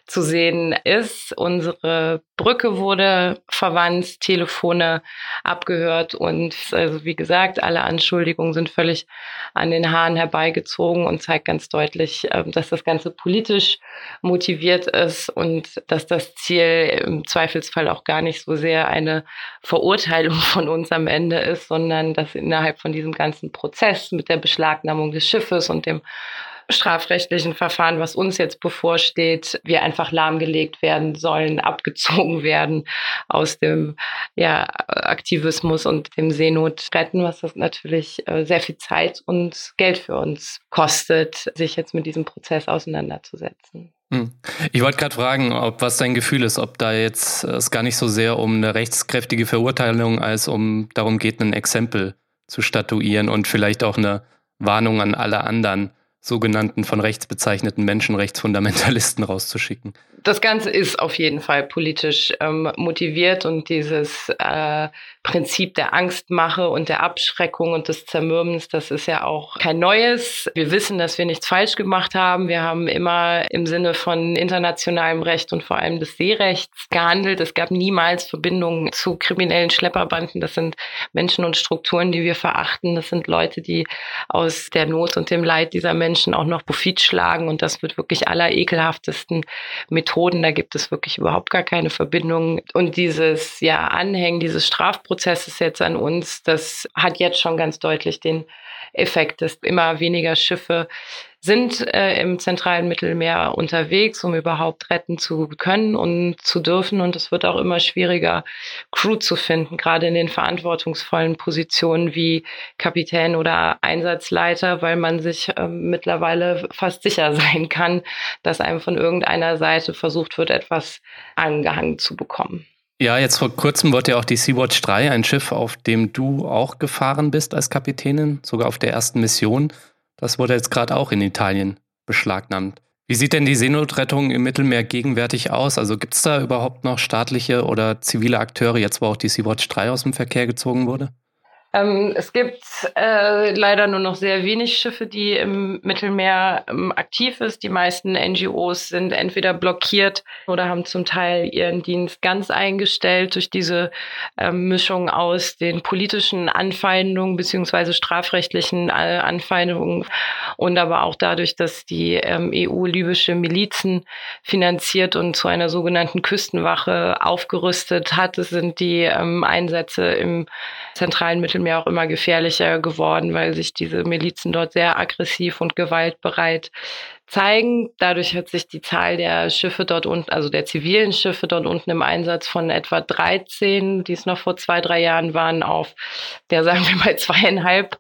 zu 0.07 0.23
sehen 0.23 0.75
ist. 0.85 1.37
Unsere 1.37 2.23
Brücke 2.37 2.77
wurde 2.77 3.41
verwandt, 3.49 4.21
Telefone 4.21 5.03
abgehört 5.43 6.15
und 6.15 6.55
also 6.73 7.05
wie 7.05 7.17
gesagt, 7.17 7.63
alle 7.63 7.83
Anschuldigungen 7.83 8.53
sind 8.53 8.69
völlig 8.69 9.07
an 9.57 9.71
den 9.71 9.91
Haaren 9.91 10.17
herbeigezogen 10.17 11.07
und 11.07 11.23
zeigt 11.23 11.47
ganz 11.47 11.69
deutlich, 11.69 12.29
ähm, 12.31 12.53
dass 12.53 12.69
das 12.69 12.85
Ganze 12.85 13.11
politisch 13.11 13.79
motiviert 14.23 14.87
ist 14.87 15.29
und 15.29 15.83
dass 15.87 16.07
das 16.07 16.35
Ziel 16.35 17.03
im 17.05 17.27
Zweifelsfall 17.27 17.89
auch 17.89 18.05
gar 18.05 18.23
nicht 18.23 18.45
so 18.45 18.57
sehr 18.57 18.89
eine 18.89 19.25
Verurteilung 19.63 20.35
von 20.37 20.69
uns 20.69 20.93
am 20.93 21.07
Ende 21.07 21.39
ist, 21.39 21.69
sondern 21.69 22.15
dass 22.15 22.35
innerhalb 22.35 22.81
von 22.81 22.93
diesem 22.93 23.13
ganzen 23.13 23.53
Prozess 23.53 24.13
mit 24.13 24.29
der 24.29 24.37
Beschlagnahmung 24.37 25.13
des 25.13 25.27
Schiffes 25.27 25.71
und 25.71 25.87
dem 25.87 26.03
strafrechtlichen 26.69 27.55
Verfahren, 27.55 27.99
was 28.01 28.15
uns 28.15 28.39
jetzt 28.39 28.61
bevorsteht, 28.61 29.61
wir 29.65 29.83
einfach 29.83 30.13
lahmgelegt 30.13 30.83
werden 30.83 31.15
sollen, 31.15 31.61
abgezogen 31.61 32.43
werden 32.43 32.85
aus 33.29 33.59
dem 33.59 33.97
ja, 34.35 34.67
Aktivismus 34.89 35.87
und 35.87 36.17
dem 36.17 36.31
Seenot 36.31 36.89
retten, 36.95 37.23
was 37.23 37.41
das 37.41 37.57
natürlich 37.57 38.27
äh, 38.29 38.45
sehr 38.45 38.61
viel 38.61 38.77
Zeit 38.77 39.23
und 39.27 39.73
Geld 39.77 39.99
für 39.99 40.17
uns 40.17 40.61
kostet, 40.71 41.51
sich 41.55 41.77
jetzt 41.77 41.95
mit 41.95 42.07
diesem 42.07 42.25
Prozess 42.25 42.69
auseinanderzusetzen. 42.69 43.93
Hm. 44.13 44.33
Ich 44.73 44.83
wollte 44.83 44.99
gerade 44.99 45.17
fragen, 45.17 45.53
ob 45.53 45.83
was 45.83 45.97
dein 45.97 46.15
Gefühl 46.15 46.45
ist, 46.45 46.59
ob 46.59 46.79
da 46.79 46.93
jetzt 46.93 47.45
äh, 47.45 47.53
es 47.53 47.71
gar 47.71 47.83
nicht 47.83 47.97
so 47.97 48.07
sehr 48.07 48.39
um 48.39 48.57
eine 48.57 48.75
rechtskräftige 48.75 49.47
Verurteilung 49.47 50.21
als 50.21 50.49
um 50.49 50.89
darum 50.95 51.19
geht, 51.19 51.41
ein 51.41 51.53
Exempel 51.53 52.15
zu 52.47 52.63
statuieren 52.63 53.29
und 53.29 53.49
vielleicht 53.49 53.83
auch 53.83 53.97
eine 53.97 54.23
Warnung 54.59 55.01
an 55.01 55.15
alle 55.15 55.43
anderen, 55.43 55.91
sogenannten 56.27 56.83
von 56.83 57.01
rechts 57.01 57.27
bezeichneten 57.27 57.85
Menschenrechtsfundamentalisten 57.85 59.23
rauszuschicken. 59.25 59.95
Das 60.25 60.41
Ganze 60.41 60.71
ist 60.71 60.99
auf 60.99 61.17
jeden 61.19 61.41
Fall 61.41 61.63
politisch 61.63 62.33
ähm, 62.41 62.73
motiviert 62.77 63.47
und 63.47 63.69
dieses 63.69 64.29
äh, 64.41 64.89
Prinzip 65.23 65.75
der 65.77 65.95
Angstmache 65.95 66.69
und 66.69 66.89
der 66.89 67.03
Abschreckung 67.03 67.73
und 67.73 67.87
des 67.87 68.07
Zermürbens, 68.07 68.67
das 68.67 68.91
ist 68.91 69.07
ja 69.07 69.23
auch 69.23 69.59
kein 69.59 69.79
neues. 69.79 70.51
Wir 70.55 70.73
wissen, 70.73 70.99
dass 70.99 71.17
wir 71.19 71.27
nichts 71.27 71.47
falsch 71.47 71.77
gemacht 71.77 72.17
haben. 72.17 72.49
Wir 72.49 72.63
haben 72.63 72.89
immer 72.89 73.49
im 73.53 73.67
Sinne 73.67 73.95
von 73.95 74.35
internationalem 74.35 75.23
Recht 75.23 75.53
und 75.53 75.63
vor 75.63 75.79
allem 75.79 76.01
des 76.01 76.17
Seerechts 76.17 76.89
gehandelt. 76.91 77.41
Es 77.41 77.55
gab 77.55 77.71
niemals 77.71 78.25
Verbindungen 78.25 78.93
zu 78.93 79.17
kriminellen 79.17 79.71
Schlepperbanden. 79.71 80.41
Das 80.41 80.55
sind 80.55 80.75
Menschen 81.13 81.45
und 81.45 81.57
Strukturen, 81.57 82.11
die 82.11 82.23
wir 82.23 82.35
verachten. 82.35 82.97
Das 82.97 83.09
sind 83.09 83.29
Leute, 83.29 83.63
die 83.63 83.87
aus 84.29 84.71
der 84.71 84.87
Not 84.87 85.17
und 85.17 85.31
dem 85.31 85.45
Leid 85.45 85.73
dieser 85.73 85.95
Menschen 85.95 86.16
Menschen 86.17 86.33
auch 86.33 86.45
noch 86.45 86.65
Profit 86.65 87.01
schlagen 87.03 87.47
und 87.47 87.61
das 87.61 87.83
mit 87.83 87.99
wirklich 87.99 88.27
aller 88.27 88.51
ekelhaftesten 88.51 89.45
Methoden. 89.91 90.43
Da 90.43 90.51
gibt 90.51 90.75
es 90.75 90.91
wirklich 90.91 91.19
überhaupt 91.19 91.51
gar 91.51 91.63
keine 91.63 91.91
Verbindung. 91.91 92.63
Und 92.73 92.97
dieses 92.97 93.61
ja, 93.61 93.89
Anhängen 93.89 94.41
dieses 94.41 94.67
Strafprozesses 94.67 95.59
jetzt 95.59 95.83
an 95.83 95.95
uns, 95.95 96.43
das 96.43 96.89
hat 96.95 97.19
jetzt 97.19 97.39
schon 97.39 97.59
ganz 97.59 97.79
deutlich 97.79 98.19
den 98.21 98.47
Effekt, 98.95 99.43
dass 99.43 99.57
immer 99.57 100.01
weniger 100.01 100.37
Schiffe 100.37 100.89
sind 101.47 101.87
äh, 101.95 102.21
im 102.21 102.39
zentralen 102.39 102.89
Mittelmeer 102.89 103.55
unterwegs, 103.57 104.23
um 104.25 104.35
überhaupt 104.35 104.91
retten 104.91 105.17
zu 105.17 105.49
können 105.49 105.97
und 105.97 106.37
zu 106.43 106.61
dürfen. 106.61 107.01
Und 107.01 107.17
es 107.17 107.31
wird 107.33 107.47
auch 107.47 107.57
immer 107.57 107.81
schwieriger, 107.81 108.45
Crew 108.93 109.17
zu 109.17 109.37
finden, 109.37 109.79
gerade 109.79 110.07
in 110.07 110.15
den 110.15 110.29
verantwortungsvollen 110.29 111.37
Positionen 111.37 112.15
wie 112.15 112.45
Kapitän 112.77 113.37
oder 113.37 113.79
Einsatzleiter, 113.81 114.83
weil 114.83 114.97
man 114.97 115.21
sich 115.21 115.57
äh, 115.57 115.69
mittlerweile 115.69 116.69
fast 116.73 117.03
sicher 117.03 117.35
sein 117.35 117.71
kann, 117.71 118.03
dass 118.43 118.61
einem 118.61 118.81
von 118.81 118.99
irgendeiner 118.99 119.57
Seite 119.57 119.95
versucht 119.95 120.37
wird, 120.37 120.51
etwas 120.51 121.01
angehangen 121.37 121.99
zu 121.99 122.17
bekommen. 122.17 122.67
Ja, 123.01 123.19
jetzt 123.19 123.39
vor 123.39 123.55
kurzem 123.55 123.93
wurde 123.93 124.13
ja 124.13 124.19
auch 124.19 124.25
die 124.25 124.37
Sea-Watch 124.37 124.81
3, 124.81 125.11
ein 125.11 125.23
Schiff, 125.23 125.53
auf 125.53 125.77
dem 125.77 126.13
du 126.13 126.49
auch 126.49 126.79
gefahren 126.79 127.31
bist 127.31 127.55
als 127.55 127.69
Kapitänin, 127.69 128.41
sogar 128.43 128.69
auf 128.69 128.79
der 128.79 128.93
ersten 128.93 129.21
Mission. 129.21 129.71
Das 130.17 130.39
wurde 130.39 130.55
jetzt 130.55 130.71
gerade 130.71 130.97
auch 130.97 131.13
in 131.13 131.21
Italien 131.21 131.79
beschlagnahmt. 132.07 132.81
Wie 133.09 133.15
sieht 133.15 133.33
denn 133.33 133.45
die 133.45 133.55
Seenotrettung 133.55 134.33
im 134.33 134.43
Mittelmeer 134.43 134.83
gegenwärtig 134.83 135.51
aus? 135.51 135.79
Also 135.79 135.97
gibt 135.97 136.15
es 136.15 136.23
da 136.23 136.43
überhaupt 136.43 136.83
noch 136.85 136.99
staatliche 136.99 137.65
oder 137.65 138.01
zivile 138.01 138.41
Akteure, 138.41 138.79
jetzt 138.79 139.01
wo 139.01 139.07
auch 139.07 139.17
die 139.17 139.29
Sea-Watch 139.29 139.69
3 139.69 139.91
aus 139.93 140.03
dem 140.03 140.13
Verkehr 140.13 140.47
gezogen 140.47 140.87
wurde? 140.87 141.11
Ähm, 141.77 142.15
es 142.17 142.33
gibt 142.33 142.63
äh, 142.97 143.53
leider 143.53 143.87
nur 143.87 144.01
noch 144.01 144.15
sehr 144.15 144.45
wenig 144.45 144.79
Schiffe, 144.79 145.07
die 145.07 145.33
im 145.33 145.79
Mittelmeer 145.83 146.65
ähm, 146.69 146.91
aktiv 146.93 147.43
ist. 147.43 147.63
Die 147.63 147.69
meisten 147.69 148.13
NGOs 148.13 148.89
sind 148.89 149.13
entweder 149.13 149.53
blockiert 149.53 150.25
oder 150.47 150.71
haben 150.71 150.87
zum 150.87 151.05
Teil 151.05 151.51
ihren 151.53 151.83
Dienst 151.83 152.23
ganz 152.23 152.51
eingestellt 152.51 153.35
durch 153.35 153.51
diese 153.51 153.91
ähm, 154.39 154.69
Mischung 154.69 155.11
aus 155.11 155.59
den 155.59 155.83
politischen 155.83 156.49
Anfeindungen 156.49 157.37
beziehungsweise 157.37 157.93
strafrechtlichen 157.93 158.89
äh, 158.89 158.93
Anfeindungen 158.93 160.07
und 160.57 160.79
aber 160.79 161.03
auch 161.03 161.15
dadurch, 161.15 161.57
dass 161.57 161.85
die 161.85 162.15
ähm, 162.15 162.53
EU 162.55 162.87
libysche 162.87 163.35
Milizen 163.35 164.07
finanziert 164.43 165.15
und 165.15 165.37
zu 165.37 165.49
einer 165.49 165.69
sogenannten 165.69 166.23
Küstenwache 166.23 167.21
aufgerüstet 167.21 168.17
hat. 168.17 168.39
Es 168.39 168.49
sind 168.49 168.81
die 168.81 169.03
ähm, 169.03 169.45
Einsätze 169.45 170.07
im 170.07 170.47
zentralen 170.95 171.41
Mittelmeer 171.41 171.66
auch 171.75 171.87
immer 171.87 172.07
gefährlicher 172.07 172.79
geworden, 172.79 173.35
weil 173.35 173.55
sich 173.55 173.75
diese 173.75 174.05
Milizen 174.05 174.53
dort 174.53 174.73
sehr 174.73 174.99
aggressiv 174.99 175.61
und 175.61 175.77
gewaltbereit 175.77 176.71
zeigen. 177.27 177.91
Dadurch 177.99 178.35
hat 178.37 178.49
sich 178.49 178.69
die 178.69 178.81
Zahl 178.81 179.17
der 179.17 179.51
Schiffe 179.51 179.85
dort 179.85 180.07
unten, 180.07 180.31
also 180.31 180.49
der 180.49 180.65
zivilen 180.65 181.13
Schiffe 181.13 181.49
dort 181.49 181.67
unten 181.67 181.91
im 181.91 182.03
Einsatz 182.03 182.47
von 182.47 182.71
etwa 182.71 183.01
13, 183.01 184.05
die 184.05 184.13
es 184.13 184.27
noch 184.27 184.39
vor 184.39 184.57
zwei, 184.57 184.81
drei 184.81 185.01
Jahren 185.01 185.35
waren, 185.35 185.63
auf, 185.63 185.95
der 186.51 186.63
sagen 186.63 186.87
wir 186.87 186.97
mal 186.97 187.17
zweieinhalb 187.19 187.99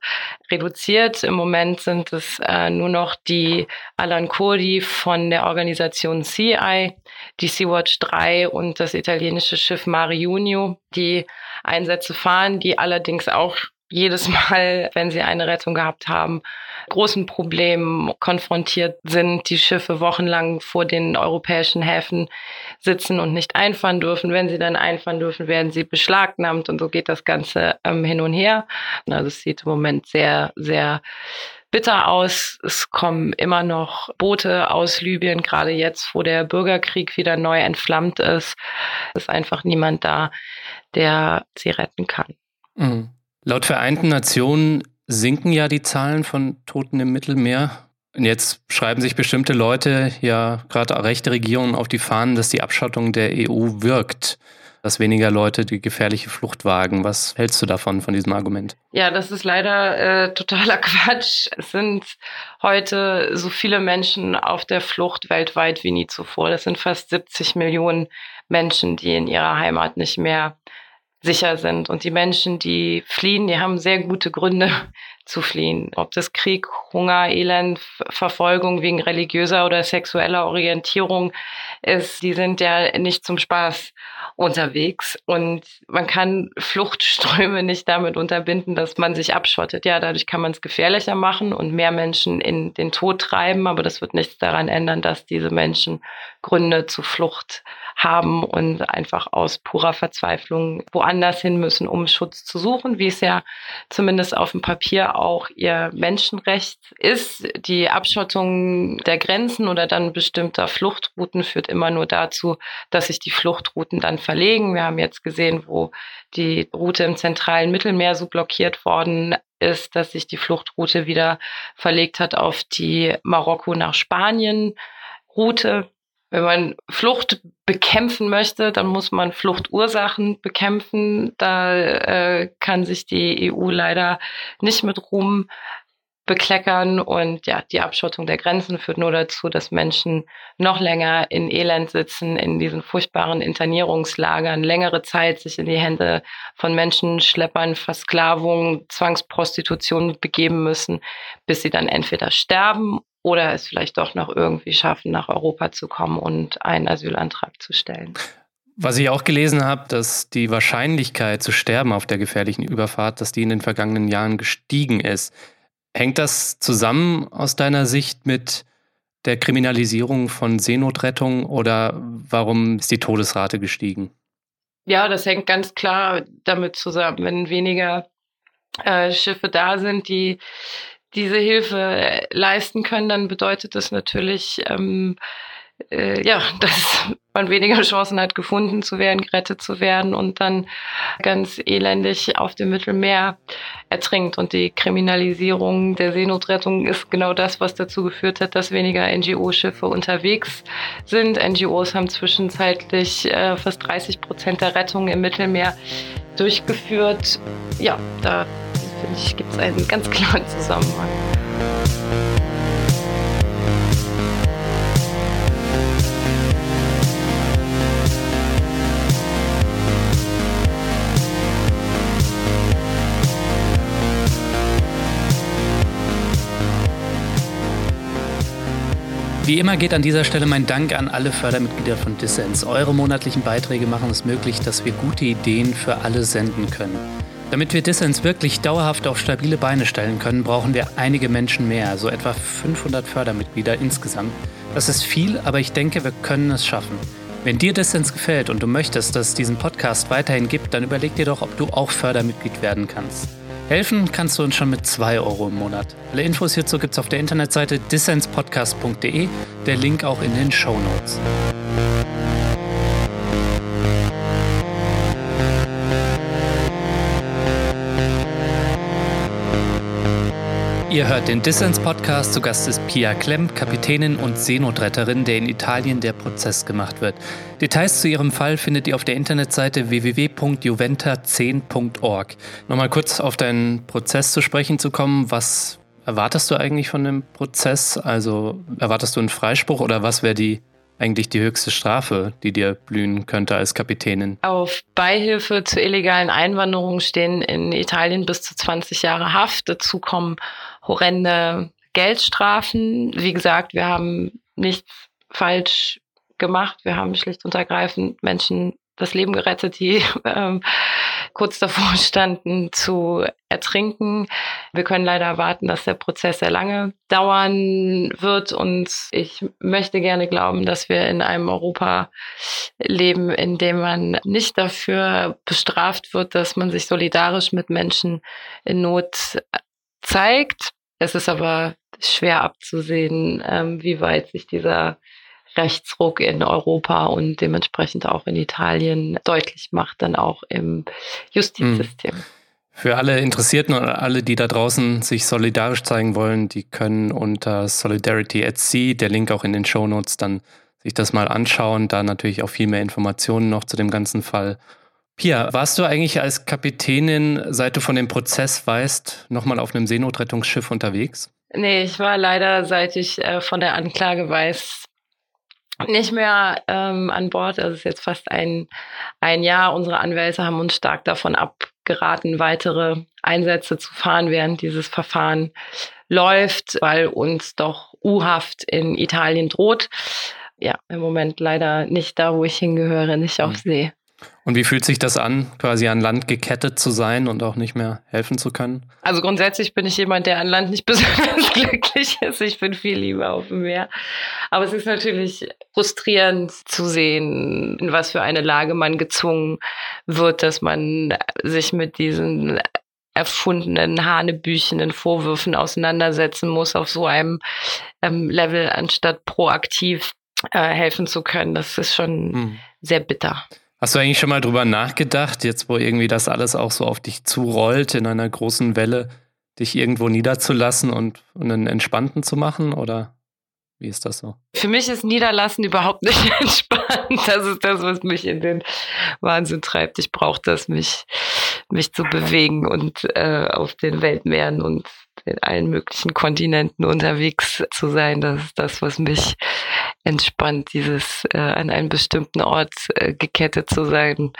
reduziert. 0.50 1.24
Im 1.24 1.34
Moment 1.34 1.80
sind 1.80 2.12
es 2.12 2.38
äh, 2.46 2.70
nur 2.70 2.88
noch 2.88 3.16
die 3.16 3.66
Alan 3.96 4.28
Kurdi 4.28 4.80
von 4.80 5.30
der 5.30 5.46
Organisation 5.46 6.22
CI, 6.22 6.94
die 7.40 7.48
Sea-Watch 7.48 7.98
3 7.98 8.48
und 8.48 8.78
das 8.78 8.94
italienische 8.94 9.56
Schiff 9.56 9.86
Mare 9.86 10.14
Junio, 10.14 10.78
die 10.94 11.26
Einsätze 11.66 12.14
fahren, 12.14 12.60
die 12.60 12.78
allerdings 12.78 13.28
auch 13.28 13.56
jedes 13.88 14.28
Mal, 14.50 14.90
wenn 14.94 15.10
sie 15.10 15.20
eine 15.20 15.46
Rettung 15.46 15.74
gehabt 15.74 16.08
haben, 16.08 16.42
großen 16.88 17.26
Problemen 17.26 18.12
konfrontiert 18.20 18.98
sind, 19.04 19.48
die 19.50 19.58
Schiffe 19.58 20.00
wochenlang 20.00 20.60
vor 20.60 20.84
den 20.84 21.16
europäischen 21.16 21.82
Häfen 21.82 22.28
sitzen 22.78 23.20
und 23.20 23.32
nicht 23.32 23.56
einfahren 23.56 24.00
dürfen. 24.00 24.32
Wenn 24.32 24.48
sie 24.48 24.58
dann 24.58 24.76
einfahren 24.76 25.20
dürfen, 25.20 25.48
werden 25.48 25.72
sie 25.72 25.84
beschlagnahmt 25.84 26.68
und 26.68 26.78
so 26.78 26.88
geht 26.88 27.08
das 27.08 27.24
Ganze 27.24 27.78
ähm, 27.84 28.04
hin 28.04 28.20
und 28.20 28.32
her. 28.32 28.66
Also 29.10 29.26
es 29.26 29.42
sieht 29.42 29.62
im 29.64 29.70
Moment 29.70 30.06
sehr, 30.06 30.52
sehr 30.54 31.02
bitter 31.72 32.08
aus. 32.08 32.58
Es 32.62 32.90
kommen 32.90 33.32
immer 33.32 33.62
noch 33.62 34.10
Boote 34.16 34.70
aus 34.70 35.00
Libyen, 35.00 35.42
gerade 35.42 35.72
jetzt, 35.72 36.14
wo 36.14 36.22
der 36.22 36.44
Bürgerkrieg 36.44 37.16
wieder 37.16 37.36
neu 37.36 37.58
entflammt 37.58 38.20
ist. 38.20 38.56
Es 39.14 39.24
ist 39.24 39.28
einfach 39.28 39.64
niemand 39.64 40.04
da, 40.04 40.30
der 40.96 41.46
sie 41.56 41.70
retten 41.70 42.08
kann. 42.08 42.34
Mhm. 42.74 43.10
Laut 43.44 43.64
Vereinten 43.64 44.08
Nationen 44.08 44.82
sinken 45.06 45.52
ja 45.52 45.68
die 45.68 45.82
Zahlen 45.82 46.24
von 46.24 46.56
Toten 46.66 46.98
im 46.98 47.12
Mittelmeer. 47.12 47.70
Und 48.16 48.24
jetzt 48.24 48.62
schreiben 48.68 49.00
sich 49.00 49.14
bestimmte 49.14 49.52
Leute, 49.52 50.10
ja 50.20 50.64
gerade 50.68 51.04
rechte 51.04 51.30
Regierungen 51.30 51.74
auf 51.74 51.86
die 51.86 51.98
Fahnen, 51.98 52.34
dass 52.34 52.48
die 52.48 52.62
Abschottung 52.62 53.12
der 53.12 53.30
EU 53.30 53.82
wirkt, 53.82 54.38
dass 54.82 54.98
weniger 54.98 55.30
Leute 55.30 55.66
die 55.66 55.82
gefährliche 55.82 56.30
Flucht 56.30 56.64
wagen. 56.64 57.04
Was 57.04 57.34
hältst 57.36 57.60
du 57.60 57.66
davon, 57.66 58.00
von 58.00 58.14
diesem 58.14 58.32
Argument? 58.32 58.76
Ja, 58.90 59.10
das 59.10 59.30
ist 59.30 59.44
leider 59.44 59.98
äh, 59.98 60.34
totaler 60.34 60.76
Quatsch. 60.80 61.48
Es 61.56 61.70
sind 61.72 62.04
heute 62.62 63.36
so 63.36 63.50
viele 63.50 63.80
Menschen 63.80 64.34
auf 64.34 64.64
der 64.64 64.80
Flucht 64.80 65.28
weltweit 65.28 65.84
wie 65.84 65.92
nie 65.92 66.06
zuvor. 66.06 66.48
Das 66.48 66.64
sind 66.64 66.78
fast 66.78 67.10
70 67.10 67.54
Millionen 67.54 68.08
Menschen, 68.48 68.96
die 68.96 69.14
in 69.14 69.26
ihrer 69.26 69.58
Heimat 69.58 69.96
nicht 69.96 70.18
mehr 70.18 70.56
sicher 71.26 71.58
sind. 71.58 71.90
Und 71.90 72.04
die 72.04 72.10
Menschen, 72.10 72.58
die 72.58 73.04
fliehen, 73.06 73.46
die 73.46 73.58
haben 73.58 73.78
sehr 73.78 73.98
gute 73.98 74.30
Gründe 74.30 74.70
zu 75.26 75.42
fliehen. 75.42 75.90
Ob 75.96 76.12
das 76.12 76.32
Krieg, 76.32 76.66
Hunger, 76.92 77.28
Elend, 77.28 77.80
Verfolgung 78.08 78.80
wegen 78.80 79.02
religiöser 79.02 79.66
oder 79.66 79.84
sexueller 79.84 80.46
Orientierung 80.46 81.32
ist, 81.82 82.22
die 82.22 82.32
sind 82.32 82.60
ja 82.60 82.96
nicht 82.98 83.24
zum 83.26 83.36
Spaß 83.36 83.92
unterwegs. 84.34 85.18
Und 85.26 85.64
man 85.86 86.06
kann 86.06 86.50
Fluchtströme 86.58 87.62
nicht 87.62 87.88
damit 87.88 88.16
unterbinden, 88.16 88.74
dass 88.74 88.98
man 88.98 89.14
sich 89.14 89.34
abschottet. 89.34 89.84
Ja, 89.84 90.00
dadurch 90.00 90.26
kann 90.26 90.40
man 90.40 90.52
es 90.52 90.60
gefährlicher 90.60 91.14
machen 91.14 91.52
und 91.52 91.72
mehr 91.72 91.92
Menschen 91.92 92.40
in 92.40 92.74
den 92.74 92.92
Tod 92.92 93.20
treiben. 93.20 93.66
Aber 93.66 93.82
das 93.82 94.00
wird 94.00 94.14
nichts 94.14 94.38
daran 94.38 94.68
ändern, 94.68 95.02
dass 95.02 95.26
diese 95.26 95.50
Menschen 95.50 96.02
Gründe 96.42 96.86
zur 96.86 97.04
Flucht 97.04 97.62
haben 97.96 98.44
und 98.44 98.88
einfach 98.90 99.28
aus 99.32 99.58
purer 99.58 99.94
Verzweiflung 99.94 100.84
woanders 100.92 101.40
hin 101.40 101.56
müssen, 101.56 101.88
um 101.88 102.06
Schutz 102.06 102.44
zu 102.44 102.58
suchen, 102.58 102.98
wie 102.98 103.06
es 103.06 103.20
ja 103.20 103.42
zumindest 103.88 104.36
auf 104.36 104.52
dem 104.52 104.60
Papier 104.60 105.16
auch 105.16 105.48
ihr 105.56 105.90
Menschenrecht 105.94 106.78
ist. 106.98 107.48
Die 107.66 107.88
Abschottung 107.88 108.98
der 108.98 109.16
Grenzen 109.16 109.66
oder 109.66 109.86
dann 109.86 110.12
bestimmter 110.12 110.68
Fluchtrouten 110.68 111.42
führt 111.42 111.68
immer 111.68 111.90
nur 111.90 112.04
dazu, 112.04 112.58
dass 112.90 113.06
sich 113.06 113.18
die 113.18 113.30
Fluchtrouten 113.30 114.00
dann 114.00 114.15
verlegen. 114.18 114.74
Wir 114.74 114.84
haben 114.84 114.98
jetzt 114.98 115.22
gesehen, 115.22 115.64
wo 115.66 115.90
die 116.34 116.68
Route 116.74 117.04
im 117.04 117.16
zentralen 117.16 117.70
Mittelmeer 117.70 118.14
so 118.14 118.26
blockiert 118.26 118.84
worden 118.84 119.36
ist, 119.58 119.96
dass 119.96 120.12
sich 120.12 120.26
die 120.26 120.36
Fluchtroute 120.36 121.06
wieder 121.06 121.38
verlegt 121.74 122.20
hat 122.20 122.34
auf 122.34 122.62
die 122.64 123.14
Marokko 123.22 123.74
nach 123.74 123.94
Spanien 123.94 124.74
Route. 125.36 125.90
Wenn 126.30 126.42
man 126.42 126.74
Flucht 126.90 127.40
bekämpfen 127.66 128.28
möchte, 128.28 128.72
dann 128.72 128.86
muss 128.86 129.12
man 129.12 129.32
Fluchtursachen 129.32 130.40
bekämpfen. 130.40 131.34
Da 131.38 131.76
äh, 131.76 132.50
kann 132.58 132.84
sich 132.84 133.06
die 133.06 133.52
EU 133.52 133.70
leider 133.70 134.18
nicht 134.60 134.82
mit 134.82 135.12
Ruhm 135.12 135.48
bekleckern. 136.26 137.00
Und 137.00 137.46
ja, 137.46 137.62
die 137.70 137.80
Abschottung 137.80 138.26
der 138.26 138.36
Grenzen 138.36 138.78
führt 138.78 138.98
nur 138.98 139.12
dazu, 139.12 139.48
dass 139.48 139.70
Menschen 139.70 140.24
noch 140.58 140.80
länger 140.80 141.30
in 141.30 141.50
Elend 141.50 141.90
sitzen, 141.90 142.36
in 142.36 142.58
diesen 142.58 142.82
furchtbaren 142.82 143.40
Internierungslagern, 143.40 144.62
längere 144.62 145.02
Zeit 145.02 145.40
sich 145.40 145.58
in 145.58 145.66
die 145.66 145.78
Hände 145.78 146.22
von 146.54 146.74
Menschenschleppern, 146.74 147.76
Versklavung, 147.76 148.84
Zwangsprostitution 148.88 150.16
begeben 150.20 150.62
müssen, 150.62 151.00
bis 151.46 151.62
sie 151.62 151.70
dann 151.70 151.88
entweder 151.88 152.30
sterben 152.30 153.00
oder 153.22 153.52
es 153.52 153.66
vielleicht 153.66 153.98
doch 153.98 154.14
noch 154.14 154.28
irgendwie 154.28 154.72
schaffen, 154.72 155.10
nach 155.10 155.28
Europa 155.28 155.72
zu 155.72 155.88
kommen 155.88 156.18
und 156.18 156.64
einen 156.64 156.86
Asylantrag 156.86 157.60
zu 157.60 157.72
stellen. 157.72 158.14
Was 158.76 158.98
ich 158.98 159.08
auch 159.08 159.24
gelesen 159.24 159.64
habe, 159.64 159.86
dass 159.88 160.28
die 160.28 160.50
Wahrscheinlichkeit 160.50 161.42
zu 161.42 161.50
sterben 161.50 161.92
auf 161.92 162.04
der 162.04 162.18
gefährlichen 162.18 162.62
Überfahrt, 162.62 163.22
dass 163.22 163.32
die 163.32 163.42
in 163.42 163.48
den 163.48 163.62
vergangenen 163.62 164.06
Jahren 164.06 164.36
gestiegen 164.36 165.00
ist. 165.00 165.34
Hängt 165.96 166.18
das 166.18 166.58
zusammen 166.58 167.26
aus 167.32 167.56
deiner 167.56 167.86
Sicht 167.86 168.26
mit 168.26 168.66
der 169.24 169.38
Kriminalisierung 169.38 170.28
von 170.28 170.58
Seenotrettung 170.58 171.46
oder 171.46 171.94
warum 171.96 172.78
ist 172.78 172.90
die 172.90 173.00
Todesrate 173.00 173.58
gestiegen? 173.58 174.10
Ja, 174.84 175.08
das 175.08 175.24
hängt 175.24 175.46
ganz 175.46 175.74
klar 175.74 176.22
damit 176.44 176.76
zusammen, 176.76 177.24
wenn 177.24 177.48
weniger 177.48 178.10
äh, 178.84 179.10
Schiffe 179.10 179.48
da 179.48 179.78
sind, 179.78 180.08
die 180.08 180.38
diese 181.14 181.38
Hilfe 181.38 182.26
leisten 182.30 182.82
können, 182.82 183.08
dann 183.08 183.26
bedeutet 183.26 183.74
das 183.74 183.90
natürlich, 183.90 184.60
ähm, 184.66 185.16
äh, 185.90 186.26
ja, 186.26 186.42
dass 186.60 187.06
man 187.34 187.50
weniger 187.50 187.82
Chancen 187.82 188.18
hat, 188.18 188.34
gefunden 188.34 188.82
zu 188.82 188.98
werden, 188.98 189.20
gerettet 189.20 189.60
zu 189.60 189.78
werden 189.78 190.14
und 190.14 190.40
dann 190.40 190.66
ganz 191.22 191.60
elendig 191.64 192.38
auf 192.38 192.54
dem 192.54 192.70
Mittelmeer 192.70 193.36
ertrinkt. 193.90 194.38
Und 194.38 194.52
die 194.52 194.70
Kriminalisierung 194.70 195.96
der 195.96 196.12
Seenotrettung 196.12 196.86
ist 196.86 197.10
genau 197.10 197.34
das, 197.34 197.60
was 197.60 197.74
dazu 197.74 198.04
geführt 198.04 198.40
hat, 198.40 198.54
dass 198.54 198.72
weniger 198.72 199.06
NGO-Schiffe 199.06 199.86
unterwegs 199.86 200.64
sind. 201.04 201.38
NGOs 201.38 201.94
haben 201.94 202.08
zwischenzeitlich 202.08 203.30
äh, 203.30 203.56
fast 203.56 203.86
30 203.86 204.20
Prozent 204.20 204.62
der 204.62 204.74
Rettungen 204.74 205.08
im 205.08 205.20
Mittelmeer 205.20 205.76
durchgeführt. 206.36 207.38
Ja, 207.78 207.98
da 208.22 208.46
finde 209.00 209.18
ich, 209.18 209.36
gibt 209.36 209.52
es 209.52 209.58
einen 209.58 209.86
ganz 209.88 210.08
klaren 210.10 210.46
Zusammenhang. 210.48 211.08
Wie 229.56 229.60
immer 229.60 229.78
geht 229.78 229.94
an 229.94 230.02
dieser 230.02 230.24
Stelle 230.24 230.44
mein 230.44 230.66
Dank 230.66 230.94
an 230.94 231.08
alle 231.08 231.32
Fördermitglieder 231.32 231.96
von 231.96 232.18
Dissens. 232.18 232.62
Eure 232.62 232.92
monatlichen 232.92 233.40
Beiträge 233.40 233.86
machen 233.86 234.10
es 234.10 234.26
möglich, 234.26 234.60
dass 234.60 234.84
wir 234.84 234.92
gute 234.92 235.24
Ideen 235.24 235.72
für 235.72 235.96
alle 236.04 236.24
senden 236.24 236.68
können. 236.68 236.94
Damit 237.50 237.72
wir 237.72 237.80
Dissens 237.80 238.22
wirklich 238.22 238.60
dauerhaft 238.60 239.06
auf 239.06 239.18
stabile 239.18 239.56
Beine 239.56 239.86
stellen 239.86 240.18
können, 240.18 240.44
brauchen 240.44 240.74
wir 240.74 240.90
einige 240.96 241.30
Menschen 241.30 241.68
mehr, 241.68 241.96
so 241.96 242.10
etwa 242.10 242.34
500 242.34 243.06
Fördermitglieder 243.06 243.80
insgesamt. 243.80 244.30
Das 244.74 244.90
ist 244.90 245.04
viel, 245.04 245.40
aber 245.42 245.58
ich 245.58 245.72
denke, 245.72 246.04
wir 246.04 246.12
können 246.20 246.50
es 246.50 246.66
schaffen. 246.66 246.98
Wenn 247.42 247.56
dir 247.56 247.72
Dissens 247.72 248.12
gefällt 248.12 248.50
und 248.50 248.62
du 248.62 248.66
möchtest, 248.66 249.16
dass 249.16 249.28
es 249.28 249.34
diesen 249.34 249.56
Podcast 249.56 250.10
weiterhin 250.10 250.50
gibt, 250.50 250.74
dann 250.74 250.84
überleg 250.84 251.14
dir 251.14 251.24
doch, 251.24 251.40
ob 251.40 251.56
du 251.56 251.68
auch 251.68 251.90
Fördermitglied 251.90 252.60
werden 252.60 252.88
kannst. 252.88 253.30
Helfen 253.68 254.12
kannst 254.12 254.38
du 254.38 254.44
uns 254.44 254.54
schon 254.54 254.70
mit 254.70 254.86
2 254.86 255.18
Euro 255.18 255.48
im 255.48 255.56
Monat. 255.56 255.96
Alle 256.12 256.22
Infos 256.22 256.54
hierzu 256.54 256.78
gibt 256.78 256.92
es 256.92 257.00
auf 257.00 257.08
der 257.08 257.18
Internetseite 257.18 257.80
dissenspodcast.de, 257.80 259.28
der 259.66 259.76
Link 259.76 260.04
auch 260.04 260.22
in 260.22 260.32
den 260.36 260.52
Show 260.52 260.78
Notes. 260.78 261.18
Ihr 270.88 271.08
hört 271.08 271.26
den 271.26 271.42
Dissens-Podcast. 271.42 272.32
Zu 272.32 272.40
Gast 272.40 272.68
ist 272.68 272.80
Pia 272.86 273.14
Klemm, 273.14 273.52
Kapitänin 273.52 274.14
und 274.16 274.38
Seenotretterin, 274.38 275.24
der 275.24 275.38
in 275.38 275.48
Italien 275.48 275.98
der 275.98 276.12
Prozess 276.12 276.64
gemacht 276.64 277.00
wird. 277.00 277.16
Details 277.60 278.00
zu 278.00 278.06
ihrem 278.08 278.30
Fall 278.30 278.56
findet 278.56 278.86
ihr 278.86 278.94
auf 278.94 279.02
der 279.02 279.16
Internetseite 279.16 279.90
www.juventa10.org. 279.90 282.36
Nochmal 282.68 282.88
kurz 282.88 283.18
auf 283.18 283.36
deinen 283.36 283.84
Prozess 283.86 284.30
zu 284.30 284.40
sprechen 284.40 284.78
zu 284.78 284.92
kommen. 284.92 285.28
Was 285.28 285.80
erwartest 286.06 286.48
du 286.52 286.54
eigentlich 286.54 286.88
von 286.88 287.02
dem 287.02 287.24
Prozess? 287.32 287.98
Also 287.98 288.60
erwartest 288.78 289.16
du 289.16 289.20
einen 289.20 289.28
Freispruch 289.28 289.80
oder 289.80 290.04
was 290.04 290.22
wäre 290.22 290.34
die 290.34 290.62
eigentlich 290.98 291.28
die 291.28 291.40
höchste 291.40 291.70
Strafe, 291.70 292.32
die 292.42 292.52
dir 292.52 292.74
blühen 292.74 293.26
könnte 293.26 293.56
als 293.56 293.74
Kapitänin? 293.74 294.38
Auf 294.42 294.82
Beihilfe 294.94 295.64
zur 295.64 295.82
illegalen 295.82 296.30
Einwanderung 296.30 297.00
stehen 297.00 297.42
in 297.42 297.72
Italien 297.72 298.24
bis 298.24 298.42
zu 298.42 298.54
20 298.54 299.02
Jahre 299.02 299.32
Haft. 299.32 299.68
Dazu 299.68 299.98
kommen 299.98 300.36
horrende 300.86 301.70
Geldstrafen. 301.92 303.12
Wie 303.16 303.32
gesagt, 303.32 303.74
wir 303.74 303.86
haben 303.86 304.40
nichts 304.54 305.08
falsch 305.30 306.00
gemacht. 306.38 306.78
Wir 306.84 306.96
haben 306.96 307.14
schlicht 307.14 307.44
und 307.44 307.54
ergreifend 307.54 308.22
Menschen 308.22 308.74
das 308.96 309.14
Leben 309.14 309.32
gerettet, 309.32 309.78
die 309.78 310.02
ähm, 310.24 310.62
kurz 311.32 311.58
davor 311.58 311.96
standen 311.96 312.70
zu 312.72 313.24
ertrinken. 313.48 314.26
Wir 314.72 314.84
können 314.84 315.04
leider 315.04 315.26
erwarten, 315.26 315.68
dass 315.68 315.84
der 315.84 315.94
Prozess 315.94 316.40
sehr 316.40 316.50
lange 316.50 316.94
dauern 317.08 318.10
wird 318.18 318.52
und 318.52 318.90
ich 319.12 319.44
möchte 319.58 320.00
gerne 320.00 320.28
glauben, 320.28 320.64
dass 320.64 320.88
wir 320.88 321.06
in 321.08 321.22
einem 321.22 321.48
Europa 321.48 322.10
leben, 322.78 323.30
in 323.30 323.58
dem 323.58 323.80
man 323.80 324.18
nicht 324.24 324.58
dafür 324.58 325.38
bestraft 325.44 326.14
wird, 326.14 326.34
dass 326.34 326.56
man 326.56 326.70
sich 326.70 326.86
solidarisch 326.86 327.52
mit 327.52 327.70
Menschen 327.70 328.22
in 328.64 328.80
Not 328.80 329.38
zeigt. 330.02 330.70
Es 330.98 331.14
ist 331.14 331.28
aber 331.28 331.74
schwer 332.00 332.42
abzusehen, 332.42 333.42
ähm, 333.46 333.82
wie 333.82 334.00
weit 334.00 334.30
sich 334.30 334.46
dieser 334.46 334.98
Rechtsruck 335.56 336.20
in 336.20 336.42
Europa 336.42 337.06
und 337.06 337.40
dementsprechend 337.40 338.06
auch 338.06 338.26
in 338.26 338.36
Italien 338.36 339.18
deutlich 339.24 339.68
macht, 339.72 340.02
dann 340.02 340.16
auch 340.16 340.42
im 340.48 340.84
Justizsystem. 341.32 342.12
Hm. 342.12 342.22
Für 342.78 342.98
alle 342.98 343.20
Interessierten 343.20 343.74
oder 343.74 344.02
alle, 344.02 344.22
die 344.22 344.36
da 344.36 344.46
draußen 344.46 345.00
sich 345.00 345.24
solidarisch 345.24 345.82
zeigen 345.82 346.14
wollen, 346.14 346.50
die 346.50 346.62
können 346.62 347.10
unter 347.10 347.68
Solidarity 347.68 348.44
at 348.44 348.58
Sea, 348.58 348.92
der 348.92 349.08
Link 349.08 349.30
auch 349.30 349.44
in 349.44 349.54
den 349.54 349.64
Show 349.64 349.86
Notes, 349.86 350.18
dann 350.18 350.42
sich 350.82 350.92
das 350.92 351.14
mal 351.14 351.26
anschauen. 351.26 351.88
Da 351.88 352.02
natürlich 352.02 352.42
auch 352.42 352.50
viel 352.50 352.66
mehr 352.66 352.82
Informationen 352.82 353.48
noch 353.48 353.64
zu 353.64 353.78
dem 353.78 353.90
ganzen 353.90 354.22
Fall. 354.22 354.58
Pia, 355.16 355.50
warst 355.52 355.78
du 355.78 355.84
eigentlich 355.84 356.20
als 356.20 356.44
Kapitänin, 356.44 357.42
seit 357.48 357.76
du 357.76 357.80
von 357.80 357.96
dem 357.96 358.06
Prozess 358.06 358.66
weißt, 358.66 359.26
nochmal 359.30 359.58
auf 359.58 359.74
einem 359.74 359.86
Seenotrettungsschiff 359.86 360.70
unterwegs? 360.70 361.32
Nee, 361.54 361.84
ich 361.84 361.98
war 361.98 362.18
leider, 362.18 362.66
seit 362.66 362.96
ich 362.96 363.22
äh, 363.24 363.40
von 363.40 363.60
der 363.60 363.74
Anklage 363.74 364.28
weiß, 364.28 364.84
nicht 365.88 366.12
mehr 366.12 366.62
ähm, 366.68 367.10
an 367.10 367.30
Bord. 367.30 367.58
Das 367.58 367.72
ist 367.72 367.84
jetzt 367.84 368.00
fast 368.00 368.30
ein, 368.30 368.68
ein 369.20 369.42
Jahr. 369.42 369.74
Unsere 369.74 369.98
Anwälte 369.98 370.44
haben 370.44 370.60
uns 370.60 370.74
stark 370.74 371.04
davon 371.04 371.34
abgeraten, 371.34 372.38
weitere 372.38 373.04
Einsätze 373.22 373.78
zu 373.78 373.92
fahren, 373.92 374.30
während 374.30 374.62
dieses 374.62 374.88
Verfahren 374.88 375.52
läuft, 376.08 376.78
weil 376.80 377.06
uns 377.06 377.54
doch 377.56 377.94
U-Haft 378.02 378.64
in 378.64 378.96
Italien 378.96 379.48
droht. 379.48 379.88
Ja, 380.58 380.78
im 380.88 381.00
Moment 381.00 381.40
leider 381.40 381.86
nicht 381.86 382.18
da, 382.18 382.34
wo 382.34 382.44
ich 382.44 382.56
hingehöre, 382.56 383.16
nicht 383.16 383.40
auf 383.40 383.52
mhm. 383.52 383.56
See. 383.70 383.92
Und 384.44 384.54
wie 384.54 384.64
fühlt 384.64 384.84
sich 384.84 384.98
das 384.98 385.16
an, 385.16 385.50
quasi 385.58 385.88
an 385.88 386.00
Land 386.00 386.26
gekettet 386.28 386.78
zu 386.78 386.90
sein 386.90 387.28
und 387.28 387.42
auch 387.42 387.56
nicht 387.56 387.74
mehr 387.74 388.02
helfen 388.06 388.38
zu 388.38 388.50
können? 388.50 388.86
Also 389.02 389.20
grundsätzlich 389.20 389.74
bin 389.74 389.84
ich 389.84 389.96
jemand, 389.96 390.26
der 390.26 390.38
an 390.38 390.46
Land 390.46 390.70
nicht 390.70 390.86
besonders 390.86 391.52
glücklich 391.52 392.16
ist. 392.20 392.40
Ich 392.40 392.58
bin 392.58 392.72
viel 392.72 392.98
lieber 392.98 393.32
auf 393.32 393.48
dem 393.48 393.62
Meer. 393.62 393.90
Aber 394.50 394.64
es 394.64 394.72
ist 394.72 394.86
natürlich 394.86 395.48
frustrierend 395.74 396.50
zu 396.50 396.86
sehen, 396.86 397.78
in 397.78 397.92
was 397.92 398.12
für 398.12 398.22
eine 398.22 398.40
Lage 398.40 398.74
man 398.74 398.98
gezwungen 398.98 399.58
wird, 400.06 400.42
dass 400.42 400.62
man 400.62 401.16
sich 401.42 401.72
mit 401.72 401.98
diesen 401.98 402.60
erfundenen, 403.14 404.04
hanebüchenden 404.04 404.92
Vorwürfen 404.92 405.54
auseinandersetzen 405.54 406.48
muss 406.48 406.76
auf 406.76 406.88
so 406.88 407.06
einem 407.06 407.40
ähm, 408.02 408.30
Level, 408.30 408.68
anstatt 408.68 409.24
proaktiv 409.24 410.12
äh, 410.52 410.68
helfen 410.68 411.06
zu 411.06 411.22
können. 411.22 411.54
Das 411.54 411.78
ist 411.78 411.94
schon 411.94 412.32
hm. 412.32 412.58
sehr 412.82 413.00
bitter. 413.00 413.44
Hast 413.86 413.94
du 413.94 414.00
eigentlich 414.00 414.18
schon 414.18 414.30
mal 414.30 414.40
drüber 414.40 414.64
nachgedacht, 414.64 415.44
jetzt 415.44 415.68
wo 415.68 415.76
irgendwie 415.76 416.08
das 416.08 416.26
alles 416.26 416.56
auch 416.56 416.72
so 416.72 416.84
auf 416.84 416.98
dich 416.98 417.22
zurollt, 417.22 417.94
in 417.94 418.08
einer 418.08 418.28
großen 418.28 418.74
Welle, 418.74 419.10
dich 419.60 419.76
irgendwo 419.76 420.08
niederzulassen 420.08 420.90
und, 420.90 421.22
und 421.34 421.52
einen 421.52 421.68
entspannten 421.68 422.24
zu 422.24 422.34
machen? 422.34 422.72
Oder 422.72 423.14
wie 423.78 423.86
ist 423.86 424.04
das 424.04 424.18
so? 424.18 424.34
Für 424.56 424.66
mich 424.66 424.88
ist 424.88 425.04
Niederlassen 425.04 425.62
überhaupt 425.62 426.02
nicht 426.02 426.18
entspannt. 426.40 427.28
Das 427.28 427.46
ist 427.46 427.62
das, 427.62 427.80
was 427.82 428.02
mich 428.02 428.26
in 428.26 428.40
den 428.40 428.64
Wahnsinn 429.20 429.62
treibt. 429.62 430.00
Ich 430.00 430.10
brauche 430.10 430.40
das, 430.42 430.66
mich, 430.66 431.04
mich 431.70 431.92
zu 431.92 432.02
bewegen 432.02 432.66
und 432.66 433.04
äh, 433.14 433.46
auf 433.46 433.76
den 433.76 434.02
Weltmeeren 434.02 434.62
und 434.62 434.88
in 435.24 435.40
allen 435.44 435.70
möglichen 435.70 436.12
Kontinenten 436.12 436.84
unterwegs 436.84 437.62
zu 437.72 437.88
sein. 437.90 438.20
Das 438.20 438.42
ist 438.42 438.58
das, 438.58 438.82
was 438.82 438.98
mich 438.98 439.36
entspannt, 440.06 440.72
dieses 440.72 441.26
äh, 441.32 441.38
an 441.38 441.68
einem 441.68 441.88
bestimmten 441.88 442.40
Ort 442.40 442.72
äh, 442.94 443.12
gekettet 443.12 443.68
zu 443.68 443.84
sein. 443.84 444.32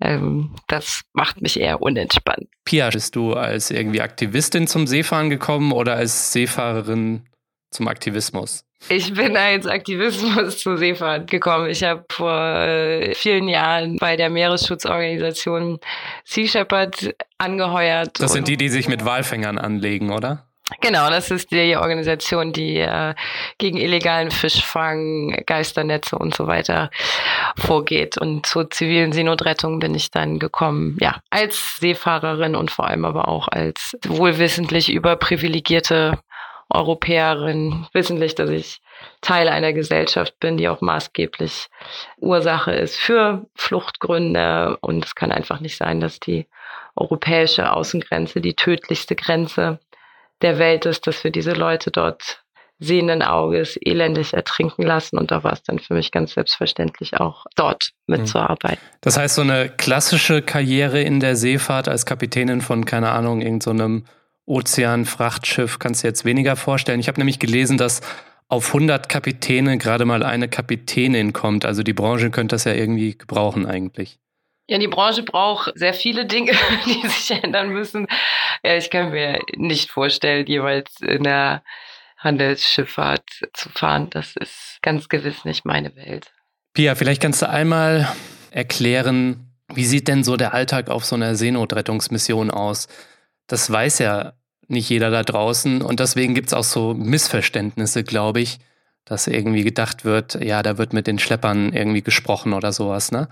Ähm, 0.00 0.54
das 0.68 1.02
macht 1.12 1.42
mich 1.42 1.58
eher 1.58 1.82
unentspannt. 1.82 2.46
Pia, 2.64 2.88
bist 2.90 3.16
du 3.16 3.34
als 3.34 3.70
irgendwie 3.70 4.00
Aktivistin 4.00 4.66
zum 4.66 4.86
Seefahren 4.86 5.28
gekommen 5.28 5.72
oder 5.72 5.96
als 5.96 6.32
Seefahrerin 6.32 7.26
zum 7.70 7.88
Aktivismus? 7.88 8.64
Ich 8.88 9.12
bin 9.12 9.36
als 9.36 9.66
Aktivismus 9.66 10.58
zum 10.58 10.78
Seefahren 10.78 11.26
gekommen. 11.26 11.68
Ich 11.68 11.82
habe 11.82 12.04
vor 12.10 12.32
äh, 12.32 13.14
vielen 13.14 13.48
Jahren 13.48 13.96
bei 13.96 14.16
der 14.16 14.30
Meeresschutzorganisation 14.30 15.80
Sea 16.24 16.46
Shepherd 16.46 17.14
angeheuert. 17.36 18.18
Das 18.20 18.32
sind 18.32 18.48
die, 18.48 18.56
die 18.56 18.68
sich 18.68 18.88
mit 18.88 19.04
Walfängern 19.04 19.58
anlegen, 19.58 20.10
oder? 20.10 20.49
Genau, 20.80 21.10
das 21.10 21.30
ist 21.30 21.50
die 21.50 21.76
Organisation, 21.76 22.52
die 22.52 22.78
äh, 22.78 23.14
gegen 23.58 23.76
illegalen 23.76 24.30
Fischfang, 24.30 25.42
Geisternetze 25.46 26.16
und 26.16 26.34
so 26.34 26.46
weiter 26.46 26.90
vorgeht. 27.56 28.16
Und 28.16 28.46
zur 28.46 28.70
zivilen 28.70 29.12
Seenotrettung 29.12 29.80
bin 29.80 29.94
ich 29.94 30.10
dann 30.10 30.38
gekommen, 30.38 30.96
ja, 31.00 31.20
als 31.30 31.78
Seefahrerin 31.78 32.54
und 32.54 32.70
vor 32.70 32.86
allem 32.86 33.04
aber 33.04 33.28
auch 33.28 33.48
als 33.48 33.96
wohlwissentlich 34.06 34.90
überprivilegierte 34.90 36.18
Europäerin, 36.70 37.86
wissentlich, 37.92 38.36
dass 38.36 38.48
ich 38.48 38.80
Teil 39.20 39.48
einer 39.48 39.72
Gesellschaft 39.72 40.38
bin, 40.38 40.56
die 40.56 40.68
auch 40.68 40.80
maßgeblich 40.80 41.68
Ursache 42.18 42.72
ist 42.72 42.96
für 42.96 43.46
Fluchtgründe. 43.56 44.78
Und 44.80 45.04
es 45.04 45.14
kann 45.14 45.32
einfach 45.32 45.60
nicht 45.60 45.76
sein, 45.76 46.00
dass 46.00 46.20
die 46.20 46.46
europäische 46.94 47.72
Außengrenze 47.72 48.40
die 48.40 48.54
tödlichste 48.54 49.16
Grenze 49.16 49.80
der 50.42 50.58
Welt 50.58 50.86
ist, 50.86 51.06
dass 51.06 51.22
wir 51.24 51.30
diese 51.30 51.52
Leute 51.52 51.90
dort 51.90 52.42
sehenden 52.80 53.22
Auges 53.22 53.76
elendig 53.76 54.32
ertrinken 54.32 54.82
lassen. 54.82 55.18
Und 55.18 55.30
da 55.30 55.44
war 55.44 55.52
es 55.52 55.62
dann 55.62 55.78
für 55.78 55.94
mich 55.94 56.10
ganz 56.10 56.32
selbstverständlich 56.32 57.20
auch 57.20 57.44
dort 57.54 57.90
mitzuarbeiten. 58.06 58.78
Das 59.02 59.18
heißt, 59.18 59.34
so 59.34 59.42
eine 59.42 59.68
klassische 59.68 60.40
Karriere 60.40 61.02
in 61.02 61.20
der 61.20 61.36
Seefahrt 61.36 61.88
als 61.88 62.06
Kapitänin 62.06 62.62
von, 62.62 62.86
keine 62.86 63.10
Ahnung, 63.10 63.42
irgendeinem 63.42 64.04
so 64.06 64.54
Ozean-Frachtschiff 64.54 65.78
kannst 65.78 66.02
du 66.02 66.08
jetzt 66.08 66.24
weniger 66.24 66.56
vorstellen. 66.56 66.98
Ich 66.98 67.08
habe 67.08 67.20
nämlich 67.20 67.38
gelesen, 67.38 67.78
dass 67.78 68.00
auf 68.48 68.68
100 68.68 69.08
Kapitäne 69.08 69.78
gerade 69.78 70.04
mal 70.04 70.24
eine 70.24 70.48
Kapitänin 70.48 71.32
kommt. 71.32 71.64
Also 71.64 71.82
die 71.84 71.92
Branche 71.92 72.30
könnte 72.30 72.54
das 72.54 72.64
ja 72.64 72.72
irgendwie 72.72 73.16
gebrauchen 73.16 73.64
eigentlich. 73.66 74.18
Ja, 74.70 74.78
die 74.78 74.86
Branche 74.86 75.24
braucht 75.24 75.72
sehr 75.76 75.92
viele 75.94 76.26
Dinge, 76.26 76.52
die 76.86 77.06
sich 77.08 77.42
ändern 77.42 77.70
müssen. 77.70 78.06
Ja, 78.64 78.76
ich 78.76 78.88
kann 78.88 79.10
mir 79.10 79.40
nicht 79.56 79.90
vorstellen, 79.90 80.46
jeweils 80.46 81.00
in 81.00 81.24
der 81.24 81.64
Handelsschifffahrt 82.18 83.24
zu 83.52 83.68
fahren. 83.70 84.10
Das 84.10 84.36
ist 84.36 84.78
ganz 84.80 85.08
gewiss 85.08 85.44
nicht 85.44 85.64
meine 85.64 85.96
Welt. 85.96 86.32
Pia, 86.72 86.94
vielleicht 86.94 87.20
kannst 87.20 87.42
du 87.42 87.48
einmal 87.48 88.08
erklären, 88.52 89.46
Wie 89.72 89.84
sieht 89.84 90.08
denn 90.08 90.24
so 90.24 90.36
der 90.36 90.52
Alltag 90.52 90.88
auf 90.88 91.04
so 91.04 91.14
einer 91.14 91.36
Seenotrettungsmission 91.36 92.50
aus? 92.50 92.88
Das 93.46 93.70
weiß 93.70 94.00
ja 94.00 94.32
nicht 94.66 94.88
jeder 94.88 95.10
da 95.10 95.22
draußen 95.22 95.82
und 95.82 96.00
deswegen 96.00 96.34
gibt 96.34 96.48
es 96.48 96.54
auch 96.54 96.64
so 96.64 96.92
Missverständnisse, 96.94 98.02
glaube 98.02 98.40
ich, 98.40 98.58
dass 99.04 99.28
irgendwie 99.28 99.62
gedacht 99.62 100.04
wird, 100.04 100.34
ja, 100.42 100.62
da 100.62 100.76
wird 100.76 100.92
mit 100.92 101.06
den 101.06 101.20
Schleppern 101.20 101.72
irgendwie 101.72 102.02
gesprochen 102.02 102.52
oder 102.52 102.72
sowas, 102.72 103.12
ne? 103.12 103.28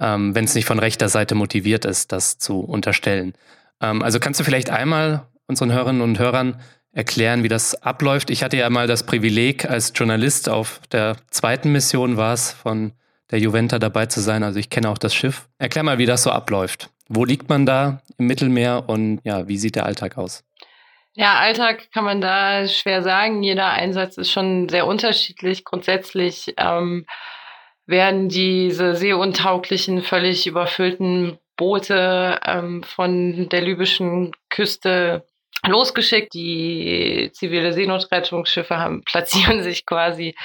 Ähm, 0.00 0.34
Wenn 0.34 0.44
es 0.44 0.54
nicht 0.54 0.66
von 0.66 0.78
rechter 0.78 1.08
Seite 1.08 1.34
motiviert 1.34 1.84
ist, 1.84 2.12
das 2.12 2.38
zu 2.38 2.60
unterstellen. 2.60 3.34
Ähm, 3.80 4.02
also 4.02 4.20
kannst 4.20 4.40
du 4.40 4.44
vielleicht 4.44 4.70
einmal 4.70 5.26
unseren 5.46 5.72
Hörerinnen 5.72 6.02
und 6.02 6.18
Hörern 6.18 6.60
erklären, 6.92 7.42
wie 7.42 7.48
das 7.48 7.82
abläuft? 7.82 8.30
Ich 8.30 8.42
hatte 8.42 8.56
ja 8.56 8.70
mal 8.70 8.86
das 8.86 9.04
Privileg, 9.04 9.64
als 9.64 9.92
Journalist 9.94 10.48
auf 10.48 10.80
der 10.92 11.16
zweiten 11.30 11.72
Mission 11.72 12.16
war 12.16 12.34
es, 12.34 12.52
von 12.52 12.92
der 13.30 13.38
Juventa 13.38 13.78
dabei 13.78 14.06
zu 14.06 14.20
sein. 14.20 14.42
Also 14.42 14.58
ich 14.58 14.70
kenne 14.70 14.88
auch 14.88 14.98
das 14.98 15.14
Schiff. 15.14 15.48
Erklär 15.58 15.82
mal, 15.82 15.98
wie 15.98 16.06
das 16.06 16.22
so 16.22 16.30
abläuft. 16.30 16.90
Wo 17.08 17.24
liegt 17.24 17.48
man 17.48 17.66
da 17.66 18.02
im 18.18 18.26
Mittelmeer 18.26 18.84
und 18.88 19.20
ja, 19.24 19.48
wie 19.48 19.58
sieht 19.58 19.76
der 19.76 19.86
Alltag 19.86 20.18
aus? 20.18 20.44
Ja, 21.14 21.38
Alltag 21.38 21.90
kann 21.92 22.04
man 22.04 22.20
da 22.20 22.68
schwer 22.68 23.02
sagen. 23.02 23.42
Jeder 23.42 23.70
Einsatz 23.70 24.18
ist 24.18 24.30
schon 24.30 24.68
sehr 24.68 24.86
unterschiedlich. 24.86 25.64
Grundsätzlich 25.64 26.54
ähm, 26.58 27.06
werden 27.88 28.28
diese 28.28 28.94
seeuntauglichen, 28.94 30.02
völlig 30.02 30.46
überfüllten 30.46 31.38
Boote 31.56 32.38
ähm, 32.44 32.82
von 32.84 33.48
der 33.48 33.62
libyschen 33.62 34.32
Küste 34.50 35.26
losgeschickt. 35.66 36.34
Die 36.34 37.30
zivile 37.32 37.72
Seenotrettungsschiffe 37.72 38.76
haben, 38.76 39.02
platzieren 39.06 39.62
sich 39.62 39.86
quasi 39.86 40.36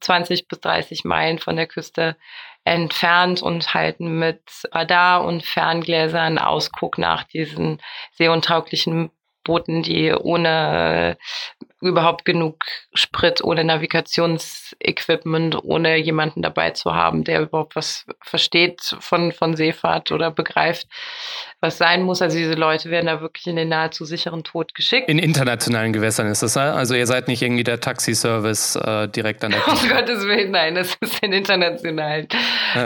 20 0.00 0.46
bis 0.46 0.60
30 0.60 1.04
Meilen 1.04 1.38
von 1.38 1.56
der 1.56 1.66
Küste 1.66 2.16
entfernt 2.64 3.42
und 3.42 3.74
halten 3.74 4.18
mit 4.18 4.42
Radar 4.70 5.24
und 5.24 5.44
Ferngläsern 5.44 6.38
Ausguck 6.38 6.98
nach 6.98 7.24
diesen 7.24 7.78
seeuntauglichen 8.12 9.10
Booten, 9.44 9.82
die 9.82 10.12
ohne 10.12 11.16
überhaupt 11.82 12.24
genug 12.24 12.64
Sprit, 12.94 13.42
ohne 13.42 13.64
Navigationsequipment, 13.64 15.58
ohne 15.64 15.96
jemanden 15.96 16.40
dabei 16.40 16.70
zu 16.70 16.94
haben, 16.94 17.24
der 17.24 17.42
überhaupt 17.42 17.74
was 17.74 18.06
versteht 18.20 18.96
von, 19.00 19.32
von 19.32 19.56
Seefahrt 19.56 20.12
oder 20.12 20.30
begreift, 20.30 20.86
was 21.60 21.78
sein 21.78 22.02
muss. 22.02 22.22
Also 22.22 22.38
diese 22.38 22.54
Leute 22.54 22.90
werden 22.90 23.06
da 23.06 23.20
wirklich 23.20 23.48
in 23.48 23.56
den 23.56 23.68
nahezu 23.68 24.04
sicheren 24.04 24.44
Tod 24.44 24.76
geschickt. 24.76 25.08
In 25.08 25.18
internationalen 25.18 25.92
Gewässern 25.92 26.28
ist 26.28 26.44
das, 26.44 26.56
also 26.56 26.94
ihr 26.94 27.08
seid 27.08 27.26
nicht 27.26 27.42
irgendwie 27.42 27.64
der 27.64 27.80
Taxiservice 27.80 28.76
äh, 28.76 29.08
direkt 29.08 29.42
an 29.42 29.50
der 29.50 29.60
Küste. 29.60 29.88
Um 29.88 29.96
Gottes 29.96 30.24
Willen, 30.24 30.52
nein, 30.52 30.76
das 30.76 30.96
ist 31.00 31.20
in 31.20 31.32
internationalen 31.32 32.28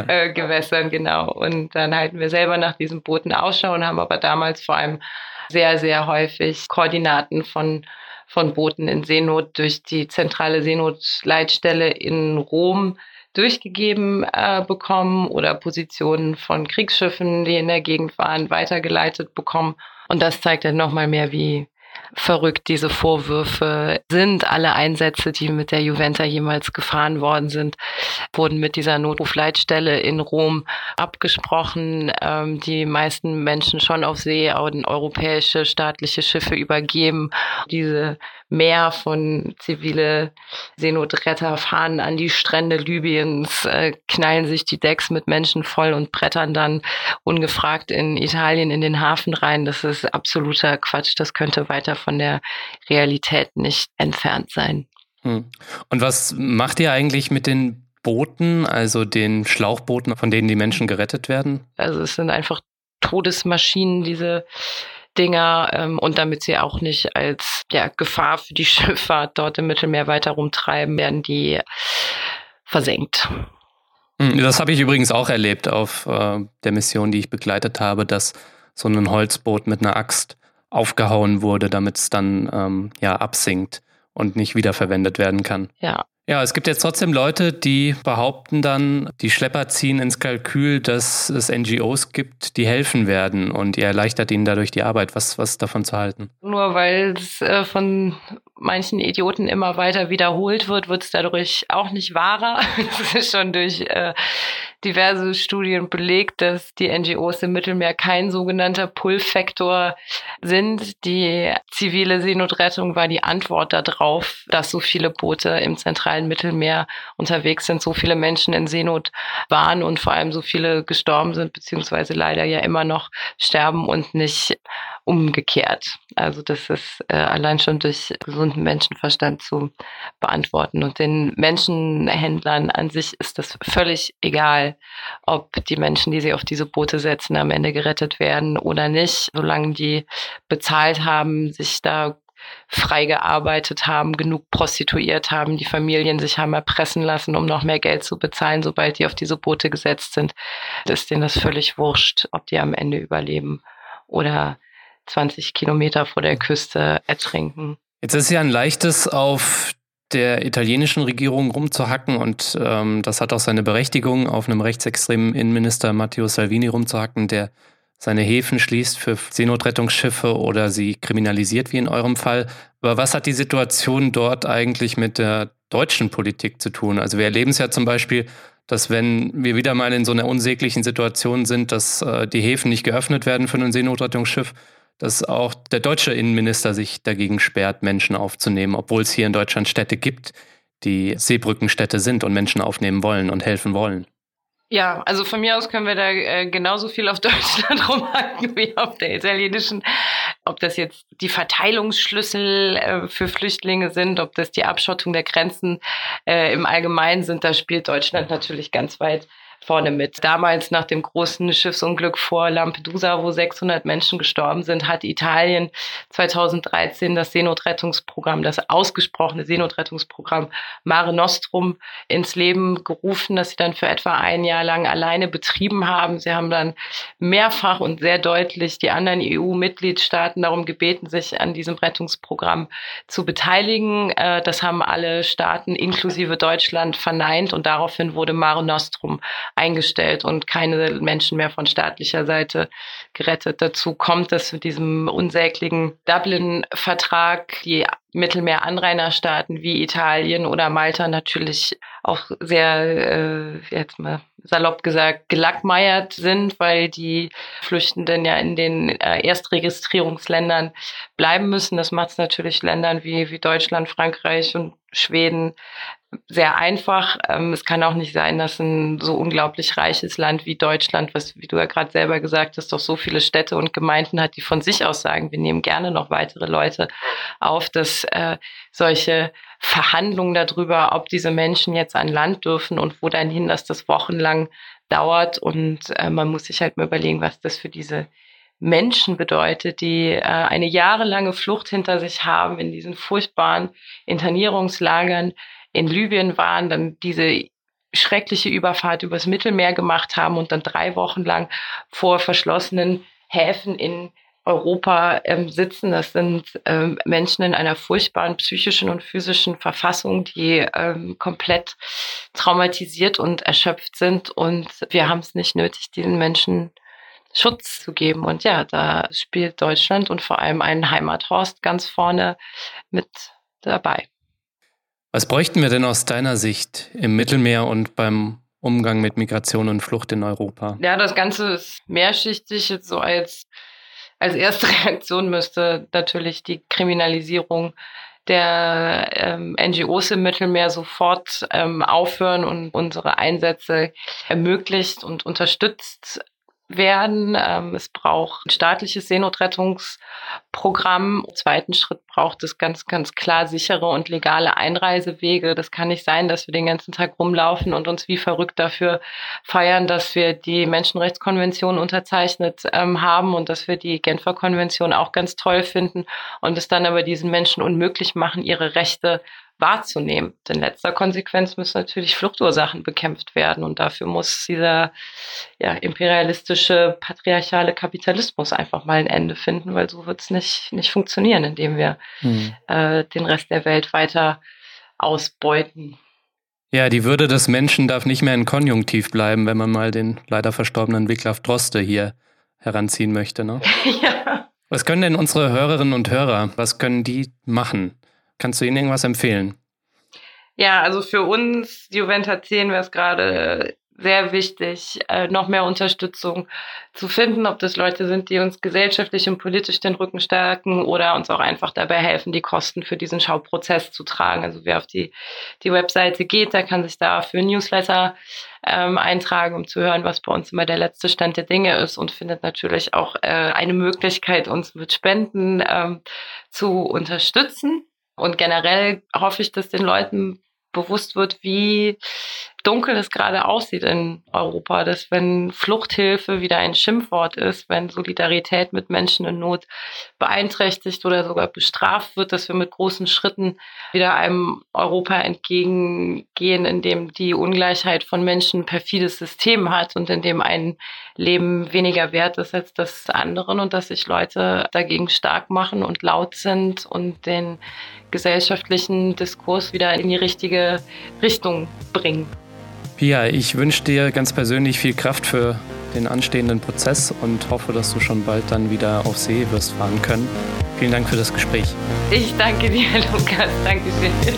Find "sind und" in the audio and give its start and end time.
192.01-192.33, 313.97-314.69, 456.35-457.27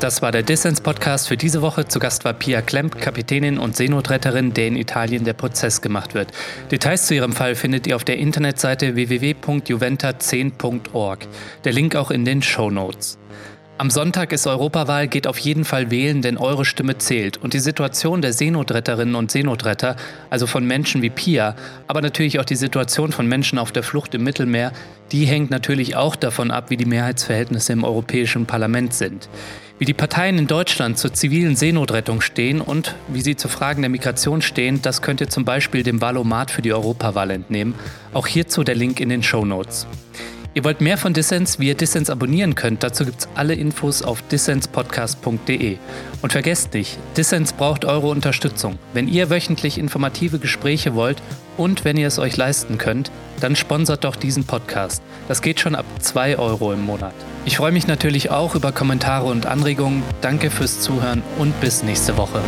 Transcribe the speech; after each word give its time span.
Das 0.00 0.22
war 0.22 0.30
der 0.30 0.44
Dissens-Podcast 0.44 1.26
für 1.26 1.36
diese 1.36 1.60
Woche. 1.60 1.88
Zu 1.88 1.98
Gast 1.98 2.24
war 2.24 2.32
Pia 2.32 2.62
Klemp, 2.62 3.00
Kapitänin 3.00 3.58
und 3.58 3.74
Seenotretterin, 3.74 4.54
der 4.54 4.68
in 4.68 4.76
Italien 4.76 5.24
der 5.24 5.32
Prozess 5.32 5.80
gemacht 5.80 6.14
wird. 6.14 6.30
Details 6.70 7.08
zu 7.08 7.16
ihrem 7.16 7.32
Fall 7.32 7.56
findet 7.56 7.88
ihr 7.88 7.96
auf 7.96 8.04
der 8.04 8.18
Internetseite 8.18 8.94
www.juventa10.org. 8.94 11.26
Der 11.64 11.72
Link 11.72 11.96
auch 11.96 12.12
in 12.12 12.24
den 12.24 12.42
Show 12.42 12.70
Notes. 12.70 13.18
Am 13.80 13.90
Sonntag 13.90 14.32
ist 14.32 14.48
Europawahl, 14.48 15.06
geht 15.06 15.28
auf 15.28 15.38
jeden 15.38 15.64
Fall 15.64 15.92
wählen, 15.92 16.20
denn 16.20 16.36
eure 16.36 16.64
Stimme 16.64 16.98
zählt. 16.98 17.36
Und 17.36 17.54
die 17.54 17.60
Situation 17.60 18.20
der 18.20 18.32
Seenotretterinnen 18.32 19.14
und 19.14 19.30
Seenotretter, 19.30 19.94
also 20.30 20.48
von 20.48 20.66
Menschen 20.66 21.00
wie 21.00 21.10
Pia, 21.10 21.54
aber 21.86 22.00
natürlich 22.00 22.40
auch 22.40 22.44
die 22.44 22.56
Situation 22.56 23.12
von 23.12 23.28
Menschen 23.28 23.56
auf 23.56 23.70
der 23.70 23.84
Flucht 23.84 24.16
im 24.16 24.24
Mittelmeer, 24.24 24.72
die 25.12 25.26
hängt 25.26 25.52
natürlich 25.52 25.94
auch 25.94 26.16
davon 26.16 26.50
ab, 26.50 26.70
wie 26.70 26.76
die 26.76 26.86
Mehrheitsverhältnisse 26.86 27.72
im 27.72 27.84
Europäischen 27.84 28.46
Parlament 28.46 28.94
sind. 28.94 29.28
Wie 29.78 29.84
die 29.84 29.94
Parteien 29.94 30.38
in 30.38 30.48
Deutschland 30.48 30.98
zur 30.98 31.12
zivilen 31.12 31.54
Seenotrettung 31.54 32.20
stehen 32.20 32.60
und 32.60 32.96
wie 33.06 33.20
sie 33.20 33.36
zu 33.36 33.46
Fragen 33.46 33.82
der 33.82 33.90
Migration 33.90 34.42
stehen, 34.42 34.82
das 34.82 35.02
könnt 35.02 35.20
ihr 35.20 35.28
zum 35.28 35.44
Beispiel 35.44 35.84
dem 35.84 36.00
Wahlomat 36.00 36.50
für 36.50 36.62
die 36.62 36.72
Europawahl 36.72 37.30
entnehmen. 37.30 37.74
Auch 38.12 38.26
hierzu 38.26 38.64
der 38.64 38.74
Link 38.74 38.98
in 38.98 39.08
den 39.08 39.22
Show 39.22 39.44
Notes. 39.44 39.86
Ihr 40.58 40.64
wollt 40.64 40.80
mehr 40.80 40.98
von 40.98 41.12
Dissens, 41.12 41.60
wie 41.60 41.68
ihr 41.68 41.76
Dissens 41.76 42.10
abonnieren 42.10 42.56
könnt, 42.56 42.82
dazu 42.82 43.04
gibt 43.04 43.20
es 43.20 43.28
alle 43.36 43.54
Infos 43.54 44.02
auf 44.02 44.22
dissenspodcast.de. 44.22 45.76
Und 46.20 46.32
vergesst 46.32 46.74
nicht, 46.74 46.98
Dissens 47.16 47.52
braucht 47.52 47.84
eure 47.84 48.08
Unterstützung. 48.08 48.76
Wenn 48.92 49.06
ihr 49.06 49.30
wöchentlich 49.30 49.78
informative 49.78 50.40
Gespräche 50.40 50.96
wollt 50.96 51.22
und 51.56 51.84
wenn 51.84 51.96
ihr 51.96 52.08
es 52.08 52.18
euch 52.18 52.36
leisten 52.36 52.76
könnt, 52.76 53.12
dann 53.38 53.54
sponsert 53.54 54.02
doch 54.02 54.16
diesen 54.16 54.46
Podcast. 54.46 55.00
Das 55.28 55.42
geht 55.42 55.60
schon 55.60 55.76
ab 55.76 55.86
2 56.00 56.40
Euro 56.40 56.72
im 56.72 56.84
Monat. 56.84 57.14
Ich 57.44 57.58
freue 57.58 57.70
mich 57.70 57.86
natürlich 57.86 58.32
auch 58.32 58.56
über 58.56 58.72
Kommentare 58.72 59.26
und 59.26 59.46
Anregungen. 59.46 60.02
Danke 60.22 60.50
fürs 60.50 60.80
Zuhören 60.80 61.22
und 61.38 61.60
bis 61.60 61.84
nächste 61.84 62.16
Woche. 62.16 62.42